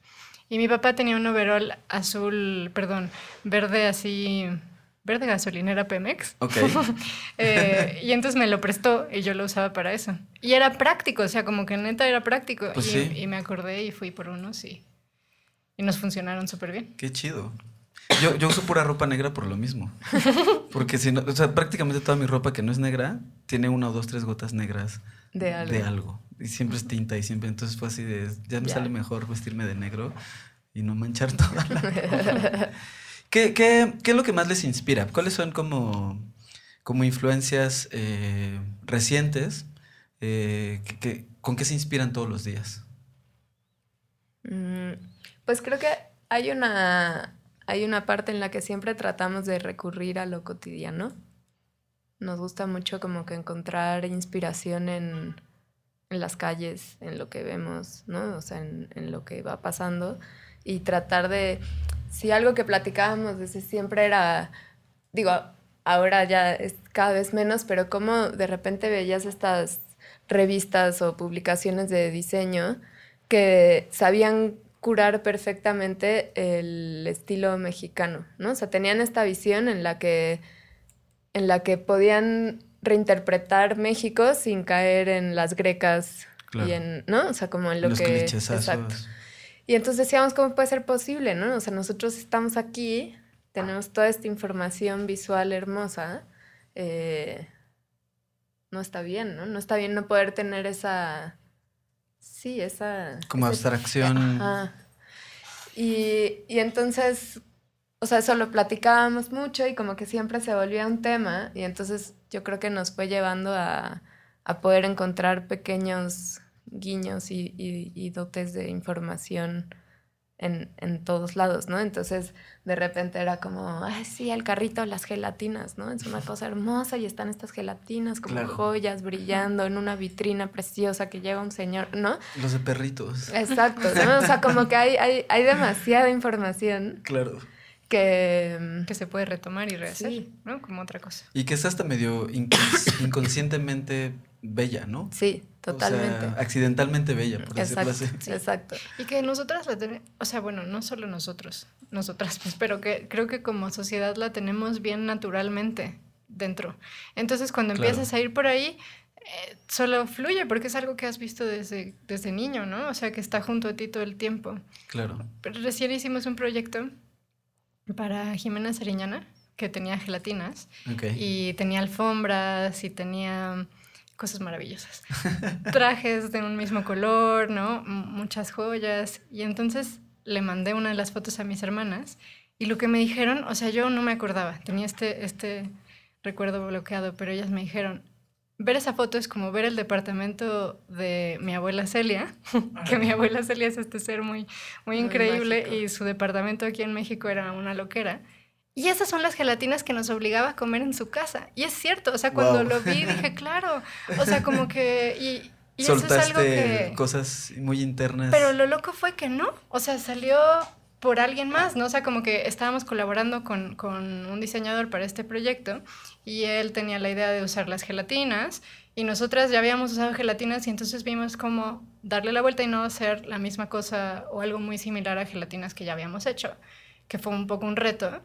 [0.49, 3.13] Y mi papá tenía un overol azul, perdón,
[3.45, 4.49] verde así,
[5.05, 6.35] verde gasolinera Pemex.
[6.41, 6.55] Ok.
[7.39, 10.19] Eh, y entonces me lo prestó y yo lo usaba para eso.
[10.41, 12.67] Y era práctico, o sea, como que neta era práctico.
[12.75, 14.83] Pues y, y, me acordé y fui por unos y,
[15.77, 16.95] y nos funcionaron súper bien.
[16.97, 17.53] Qué chido.
[18.21, 19.93] Yo, yo uso pura ropa negra por lo mismo.
[20.73, 23.91] Porque si no, o sea, prácticamente toda mi ropa que no es negra tiene una
[23.91, 25.01] o dos, tres gotas negras
[25.33, 25.73] de algo.
[25.73, 26.23] De algo.
[26.39, 27.49] Y siempre es tinta y siempre.
[27.49, 28.31] Entonces fue así de.
[28.49, 30.13] Ya me sale mejor vestirme de negro
[30.75, 32.71] y no manchar toda la
[33.31, 35.07] ¿Qué, qué, qué, es lo que más les inspira?
[35.07, 36.21] ¿Cuáles son como,
[36.83, 39.67] como influencias eh, recientes?
[40.21, 42.85] Eh, que, ¿Con qué se inspiran todos los días?
[44.43, 44.93] Mm,
[45.45, 45.87] pues creo que
[46.29, 51.15] hay una, hay una parte en la que siempre tratamos de recurrir a lo cotidiano.
[52.21, 55.37] Nos gusta mucho como que encontrar inspiración en,
[56.11, 58.37] las calles, en lo que vemos, ¿no?
[58.37, 60.19] O sea, en, lo que va pasando
[60.63, 61.61] y tratar de,
[62.11, 64.53] si algo que platicábamos desde siempre era,
[65.13, 65.31] digo,
[65.85, 69.81] ahora ya es cada vez menos, pero como de repente veías estas
[70.29, 72.81] revistas o publicaciones de diseño
[73.29, 78.51] que sabían curar perfectamente el estilo mexicano, ¿no?
[78.51, 80.41] O sea, tenían esta visión en la que,
[81.33, 87.29] en la que podían reinterpretar México sin caer en las grecas y en, ¿no?
[87.29, 88.25] O sea, como en lo que...
[88.25, 88.95] Exacto.
[89.67, 91.55] Y entonces decíamos, ¿cómo puede ser posible, no?
[91.55, 93.17] O sea, nosotros estamos aquí,
[93.53, 96.25] tenemos toda esta información visual hermosa,
[96.75, 97.47] eh,
[98.73, 99.47] no está bien, ¿no?
[99.47, 101.39] No está bien no poder tener esa...
[102.19, 103.21] Sí, esa...
[103.29, 104.43] Como abstracción.
[105.77, 107.41] Y, y entonces,
[108.01, 111.63] o sea, eso lo platicábamos mucho y como que siempre se volvía un tema y
[111.63, 114.03] entonces yo creo que nos fue llevando a,
[114.45, 119.75] a poder encontrar pequeños guiños y, y, dotes de información
[120.39, 121.81] en, en, todos lados, ¿no?
[121.81, 122.33] Entonces,
[122.65, 125.91] de repente era como, ay, sí, el carrito, las gelatinas, ¿no?
[125.91, 131.11] Es una cosa hermosa y están estas gelatinas como joyas brillando en una vitrina preciosa
[131.11, 132.19] que llega un señor, ¿no?
[132.41, 133.35] Los de perritos.
[133.35, 134.19] Exacto, ¿no?
[134.19, 137.01] O sea, como que hay, hay, hay demasiada información.
[137.03, 137.41] Claro.
[137.91, 140.63] Que, que se puede retomar y rehacer, ¿no?
[140.63, 141.27] Como otra cosa.
[141.35, 142.29] Y que es hasta medio
[143.01, 145.11] inconscientemente bella, ¿no?
[145.13, 146.27] Sí, totalmente.
[146.27, 148.05] O sea, accidentalmente bella, por decirlo así.
[148.27, 148.77] Exacto.
[148.99, 153.07] Y que nosotras la tenemos, o sea, bueno, no solo nosotros, nosotras, pues, pero que
[153.09, 156.77] creo que como sociedad la tenemos bien naturalmente dentro.
[157.17, 158.79] Entonces, cuando empiezas a ir por ahí,
[159.17, 162.89] eh, solo fluye porque es algo que has visto desde, desde niño, ¿no?
[162.89, 164.59] O sea, que está junto a ti todo el tiempo.
[164.87, 165.19] Claro.
[165.43, 166.89] Pero recién hicimos un proyecto
[167.95, 169.27] para Jimena Sariñana
[169.57, 170.69] que tenía gelatinas
[171.17, 173.67] y tenía alfombras y tenía
[174.17, 175.03] cosas maravillosas.
[175.73, 177.83] Trajes de un mismo color, ¿no?
[177.85, 179.21] muchas joyas.
[179.31, 182.17] Y entonces le mandé una de las fotos a mis hermanas
[182.59, 185.71] y lo que me dijeron, o sea, yo no me acordaba, tenía este, este
[186.23, 188.03] recuerdo bloqueado, pero ellas me dijeron,
[188.61, 192.35] ver esa foto es como ver el departamento de mi abuela Celia,
[192.89, 194.47] que mi abuela Celia es este ser muy,
[194.85, 198.21] muy, increíble y su departamento aquí en México era una loquera.
[198.75, 201.49] Y esas son las gelatinas que nos obligaba a comer en su casa.
[201.55, 203.83] Y es cierto, o sea, cuando lo vi dije, claro,
[204.19, 205.17] o sea, como que...
[205.19, 208.29] Y, y Soltaste eso es algo que, cosas muy internas.
[208.31, 210.39] Pero lo loco fue que no, o sea, salió
[211.01, 211.87] por alguien más, ¿no?
[211.87, 215.83] O sea, como que estábamos colaborando con, con, un diseñador para este proyecto
[216.25, 218.63] y él tenía la idea de usar las gelatinas
[218.95, 222.83] Y nosotras ya habíamos usado gelatinas y entonces vimos cómo darle la vuelta y no
[222.83, 226.55] hacer la misma cosa o algo muy similar a gelatinas que ya habíamos hecho,
[227.09, 228.21] que fue un poco un reto.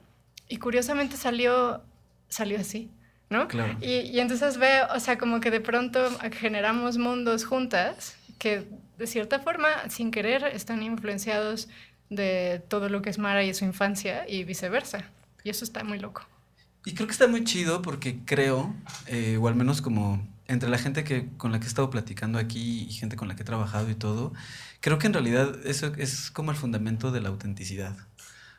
[0.50, 1.82] Y curiosamente salió,
[2.28, 2.92] salió así,
[3.30, 3.48] ¿no?
[3.48, 3.78] Claro.
[3.80, 8.68] Y, y entonces veo, o sea, como que de pronto generamos mundos juntas que
[8.98, 11.70] de cierta forma, sin querer, están influenciados
[12.16, 15.10] de todo lo que es Mara y su infancia y viceversa.
[15.44, 16.24] Y eso está muy loco.
[16.86, 18.74] Y creo que está muy chido porque creo,
[19.08, 22.38] eh, o al menos como entre la gente que, con la que he estado platicando
[22.38, 24.34] aquí y gente con la que he trabajado y todo,
[24.82, 27.96] creo que en realidad eso es como el fundamento de la autenticidad.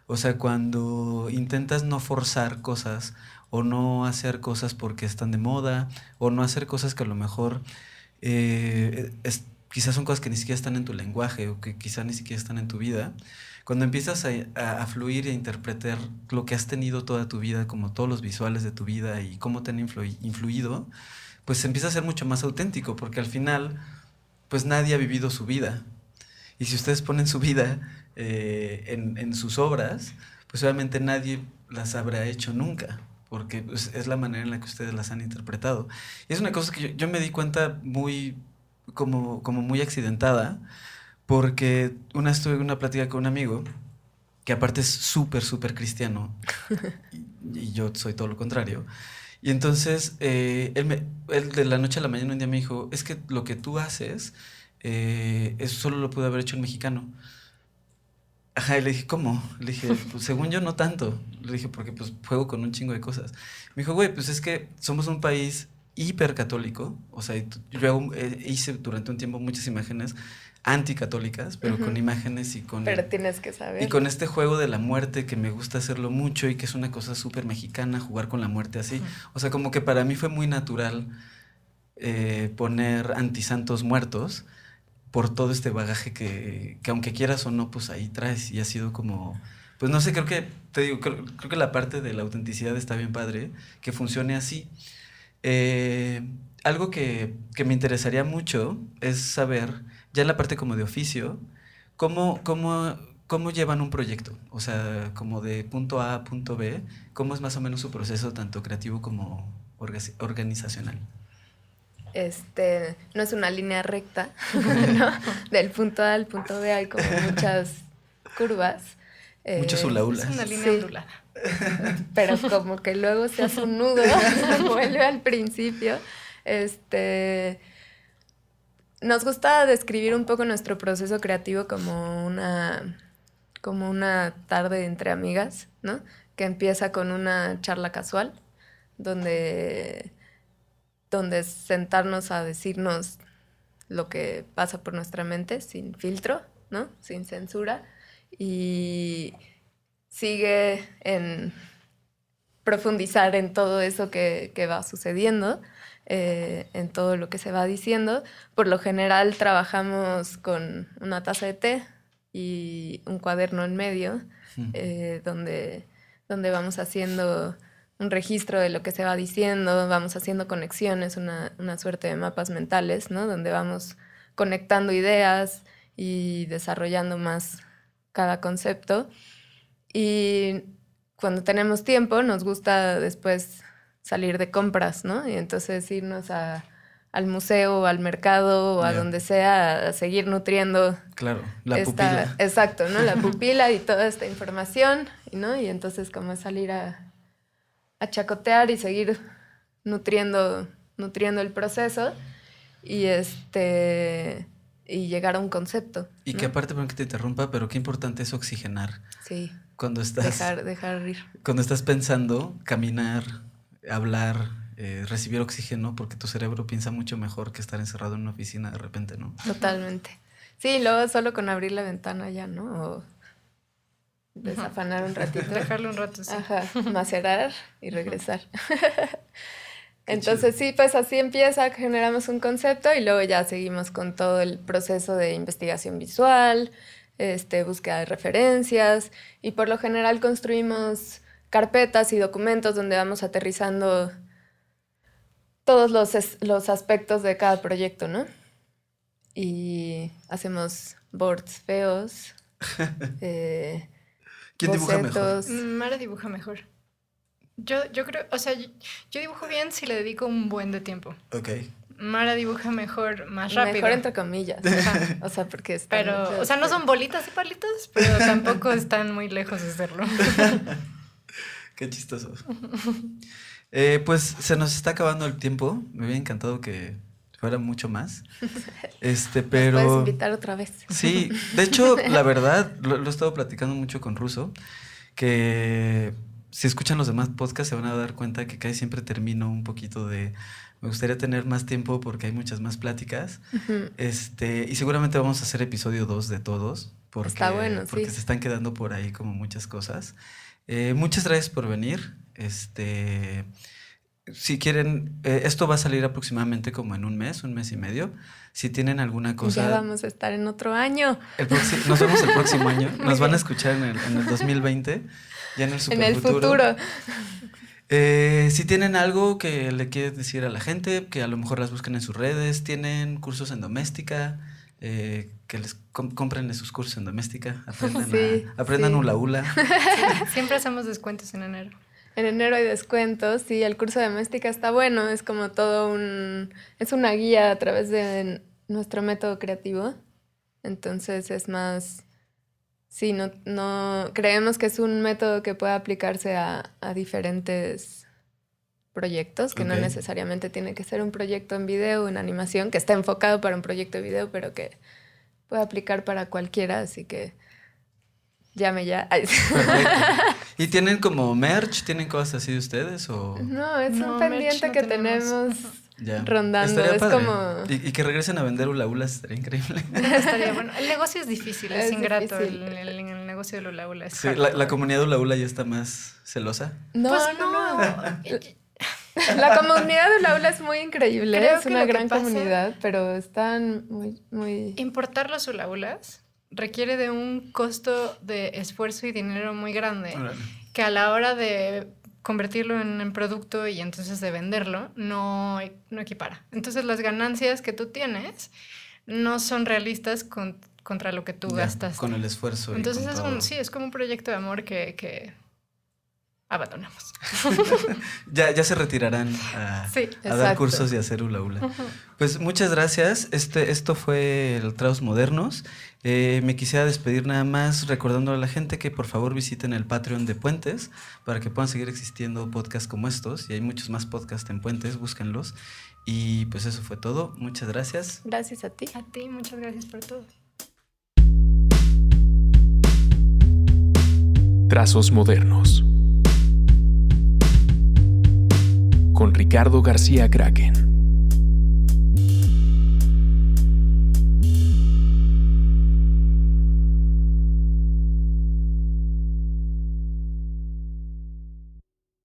[0.08, 3.14] O sea, cuando intentas no forzar cosas
[3.50, 5.88] o no hacer cosas porque están de moda
[6.18, 7.62] o no hacer cosas que a lo mejor
[8.22, 9.44] eh, es,
[9.76, 12.40] quizás son cosas que ni siquiera están en tu lenguaje o que quizás ni siquiera
[12.40, 13.12] están en tu vida,
[13.62, 14.30] cuando empiezas a,
[14.80, 15.98] a, fluir e interpretar
[16.30, 19.36] lo que has tenido toda tu vida, como todos los visuales de tu vida y
[19.36, 20.88] cómo te han influido,
[21.44, 23.78] pues empieza a ser mucho más auténtico, porque al final,
[24.48, 25.82] pues nadie ha vivido su vida.
[26.58, 27.78] Y si ustedes ponen su vida
[28.16, 30.14] eh, en, en, sus obras,
[30.46, 34.64] pues obviamente nadie las habrá hecho nunca, porque pues, es la manera en la que
[34.64, 35.86] ustedes las han interpretado.
[36.30, 38.36] Y es una cosa que yo, yo me di cuenta muy
[38.94, 40.60] como, como muy accidentada,
[41.26, 43.64] porque una vez tuve una plática con un amigo,
[44.44, 46.34] que aparte es súper, súper cristiano,
[47.12, 48.86] y, y, yo soy todo lo contrario.
[49.42, 52.56] Y entonces, eh, él, me, él, de la noche a la mañana un día me
[52.56, 54.34] dijo, es que lo que tú haces,
[54.80, 57.08] eh, eso solo lo pude haber hecho un mexicano.
[58.54, 59.42] Ajá, y le dije, ¿cómo?
[59.60, 61.20] Le dije, pues según yo no tanto.
[61.42, 63.32] Le dije, porque pues juego con un chingo de cosas.
[63.74, 68.74] Me dijo, güey, pues es que somos un país hipercatólico, o sea, yo eh, hice
[68.74, 70.14] durante un tiempo muchas imágenes
[70.62, 71.84] anticatólicas, pero uh -huh.
[71.86, 72.84] con imágenes y con...
[72.84, 73.82] Pero tienes que saber.
[73.82, 76.74] Y con este juego de la muerte que me gusta hacerlo mucho y que es
[76.74, 78.96] una cosa súper mexicana, jugar con la muerte así.
[78.96, 79.30] Uh -huh.
[79.34, 81.06] O sea, como que para mí fue muy natural
[81.96, 84.44] eh, poner antisantos muertos
[85.10, 88.64] por todo este bagaje que, que aunque quieras o no, pues ahí traes y ha
[88.64, 89.40] sido como...
[89.78, 92.76] Pues no sé, creo que, te digo, creo, creo que la parte de la autenticidad
[92.76, 94.68] está bien padre, que funcione así.
[95.48, 96.22] Eh,
[96.64, 101.38] algo que, que, me interesaría mucho es saber, ya en la parte como de oficio,
[101.96, 102.96] cómo, cómo,
[103.28, 106.82] cómo llevan un proyecto, o sea, como de punto A a punto B,
[107.12, 109.48] cómo es más o menos su proceso tanto creativo como
[110.18, 110.98] organizacional.
[112.12, 114.30] Este, no es una línea recta,
[114.98, 115.12] ¿no?
[115.52, 117.70] Del punto A al punto B hay como muchas
[118.36, 118.82] curvas.
[119.46, 120.70] Muchos eh, Es una línea sí.
[120.70, 121.06] ondulada.
[122.14, 124.02] Pero como que luego se hace un nudo,
[124.66, 125.98] vuelve al principio.
[126.44, 127.60] Este,
[129.00, 132.98] nos gusta describir un poco nuestro proceso creativo como una,
[133.60, 136.00] como una tarde entre amigas, ¿no?
[136.36, 138.40] Que empieza con una charla casual,
[138.98, 140.12] donde,
[141.10, 143.18] donde sentarnos a decirnos
[143.88, 146.88] lo que pasa por nuestra mente sin filtro, ¿no?
[147.00, 147.84] Sin censura.
[148.30, 149.34] Y
[150.08, 151.52] sigue en
[152.64, 155.60] profundizar en todo eso que, que va sucediendo,
[156.06, 158.22] eh, en todo lo que se va diciendo.
[158.54, 161.82] Por lo general trabajamos con una taza de té
[162.32, 164.20] y un cuaderno en medio,
[164.72, 165.86] eh, donde,
[166.28, 167.56] donde vamos haciendo
[167.98, 172.16] un registro de lo que se va diciendo, vamos haciendo conexiones, una, una suerte de
[172.16, 173.26] mapas mentales, ¿no?
[173.26, 173.96] donde vamos
[174.34, 175.64] conectando ideas
[175.96, 177.62] y desarrollando más
[178.16, 179.10] cada concepto.
[179.92, 180.62] Y
[181.16, 183.62] cuando tenemos tiempo, nos gusta después
[184.00, 185.28] salir de compras, ¿no?
[185.28, 186.64] Y entonces irnos a,
[187.12, 190.98] al museo, o al mercado o a donde sea a seguir nutriendo.
[191.14, 192.34] Claro, la esta, pupila.
[192.38, 193.02] Exacto, ¿no?
[193.02, 195.54] La pupila y toda esta información, ¿no?
[195.54, 197.12] Y entonces como salir a,
[198.00, 199.20] a chacotear y seguir
[199.84, 202.14] nutriendo, nutriendo el proceso.
[202.82, 204.46] Y este
[204.88, 206.08] y llegar a un concepto.
[206.24, 206.38] Y ¿no?
[206.38, 209.02] que aparte, perdón que te interrumpa, pero qué importante es oxigenar.
[209.24, 209.52] Sí.
[209.76, 210.24] Cuando estás...
[210.24, 211.18] Dejar, dejar ir.
[211.44, 213.24] Cuando estás pensando, caminar,
[213.90, 218.30] hablar, eh, recibir oxígeno, porque tu cerebro piensa mucho mejor que estar encerrado en una
[218.30, 219.34] oficina de repente, ¿no?
[219.44, 220.18] Totalmente.
[220.58, 222.64] Sí, luego solo con abrir la ventana ya, ¿no?
[222.82, 223.02] O
[224.34, 225.50] desafanar un ratito.
[225.50, 226.32] Dejarlo un rato, sí.
[226.32, 228.40] Ajá, macerar y regresar.
[230.06, 234.60] Entonces sí, pues así empieza, generamos un concepto y luego ya seguimos con todo el
[234.60, 236.70] proceso de investigación visual,
[237.18, 239.10] este, búsqueda de referencias
[239.42, 244.12] y por lo general construimos carpetas y documentos donde vamos aterrizando
[245.64, 248.26] todos los, los aspectos de cada proyecto, ¿no?
[249.34, 252.34] Y hacemos boards feos.
[253.20, 253.88] eh,
[254.56, 255.50] ¿Quién dibuja mejor?
[255.50, 256.60] Mara dibuja mejor.
[257.56, 258.68] Yo, yo creo, o sea, yo,
[259.10, 261.14] yo, dibujo bien si le dedico un buen de tiempo.
[261.32, 261.48] Ok.
[261.98, 263.74] Mara dibuja mejor, más rápido.
[263.74, 264.60] Mejor entre comillas.
[265.22, 269.14] o sea, porque están Pero, o sea, no son bolitas y palitos, pero tampoco están
[269.14, 270.04] muy lejos de serlo.
[271.76, 272.32] Qué chistoso.
[273.72, 275.82] Eh, pues se nos está acabando el tiempo.
[275.92, 276.96] Me hubiera encantado que
[277.38, 278.24] fuera mucho más.
[279.00, 279.78] Este, pero.
[279.78, 280.72] puedes invitar otra vez.
[280.88, 284.52] Sí, de hecho, la verdad, lo, he estado platicando mucho con Russo,
[285.14, 286.14] que
[286.56, 289.62] si escuchan los demás podcasts se van a dar cuenta que casi siempre termino un
[289.62, 290.32] poquito de
[290.80, 293.40] me gustaría tener más tiempo porque hay muchas más pláticas.
[293.98, 296.94] este, y seguramente vamos a hacer episodio 2 de todos.
[297.10, 300.14] Porque, Está bueno, porque se están quedando por ahí como muchas cosas.
[300.66, 302.16] Eh, muchas gracias por venir.
[302.34, 303.44] Este,
[304.32, 307.76] si quieren, eh, esto va a salir aproximadamente como en un mes, un mes y
[307.76, 308.14] medio.
[308.52, 309.68] Si tienen alguna cosa.
[309.68, 311.18] Ya vamos a estar en otro año.
[311.86, 312.90] nos vemos el próximo año.
[313.04, 315.04] Nos van a escuchar en el, en el 2020,
[315.56, 316.76] ya en el super En el futuro.
[317.88, 321.60] Eh, si tienen algo que le quieren decir a la gente, que a lo mejor
[321.60, 324.40] las busquen en sus redes, tienen cursos en doméstica,
[324.80, 327.64] eh, que les compren sus cursos en doméstica,
[328.56, 329.44] aprendan, un hula
[330.32, 331.70] siempre hacemos descuentos en enero.
[332.16, 336.52] En enero hay descuentos, sí, el curso de doméstica está bueno, es como todo un,
[336.78, 339.94] es una guía a través de nuestro método creativo,
[340.62, 342.05] entonces es más,
[342.96, 348.06] sí, no, no, creemos que es un método que puede aplicarse a, a diferentes
[348.94, 352.78] proyectos, que no necesariamente tiene que ser un proyecto en video o en animación, que
[352.78, 354.78] está enfocado para un proyecto de video, pero que
[355.46, 357.34] puede aplicar para cualquiera, así que
[358.54, 359.10] llame ya.
[360.56, 361.84] ¿Y tienen como merch?
[361.84, 363.10] ¿Tienen cosas así de ustedes?
[363.10, 363.36] O?
[363.42, 365.54] No, es un pendiente que tenemos,
[366.24, 366.84] rondando.
[366.84, 367.64] es como...
[367.68, 369.82] Y, que regresen a vender hula hula estaría increíble.
[369.94, 370.72] estaría bueno.
[370.78, 372.38] El negocio es difícil, es, ingrato.
[372.38, 375.46] El, el, negocio del hula hula es Sí, la, la, comunidad de hula hula ya
[375.46, 376.72] está más celosa.
[376.94, 377.78] No, pues no.
[377.78, 378.18] no.
[379.36, 384.74] La comunidad de Laula es muy increíble, es una gran comunidad, pero están muy, muy...
[384.76, 390.14] Importar los ulaulas requiere de un costo de esfuerzo y dinero muy grande,
[390.72, 391.88] que a la hora de
[392.26, 395.60] convertirlo en producto y entonces de venderlo, no,
[395.90, 396.44] no equipara.
[396.50, 398.50] Entonces las ganancias que tú tienes
[399.06, 401.96] no son realistas contra lo que tú gastas.
[401.96, 402.74] Con el esfuerzo.
[402.74, 405.34] Entonces es un, sí, es como un proyecto de amor que, que
[406.48, 407.12] abandonamos.
[408.32, 409.88] ya, ya se retirarán a,
[410.22, 411.70] dar cursos y hacer hula hula.
[412.18, 413.28] Pues muchas gracias.
[413.32, 415.64] Este, esto fue el Traus Modernos.
[416.04, 419.84] Eh, me quisiera despedir nada más recordando a la gente que por favor visiten el
[419.84, 420.90] Patreon de Puentes
[421.24, 423.50] para que puedan seguir existiendo podcasts como estos.
[423.50, 425.54] Y hay muchos más podcasts en Puentes, búsquenlos.
[426.04, 427.34] Y pues eso fue todo.
[427.38, 428.20] Muchas gracias.
[428.24, 428.86] Gracias a ti.
[428.94, 430.24] A ti, muchas gracias por todo.
[434.68, 435.84] Trazos modernos.
[439.16, 440.95] Con Ricardo García Kraken.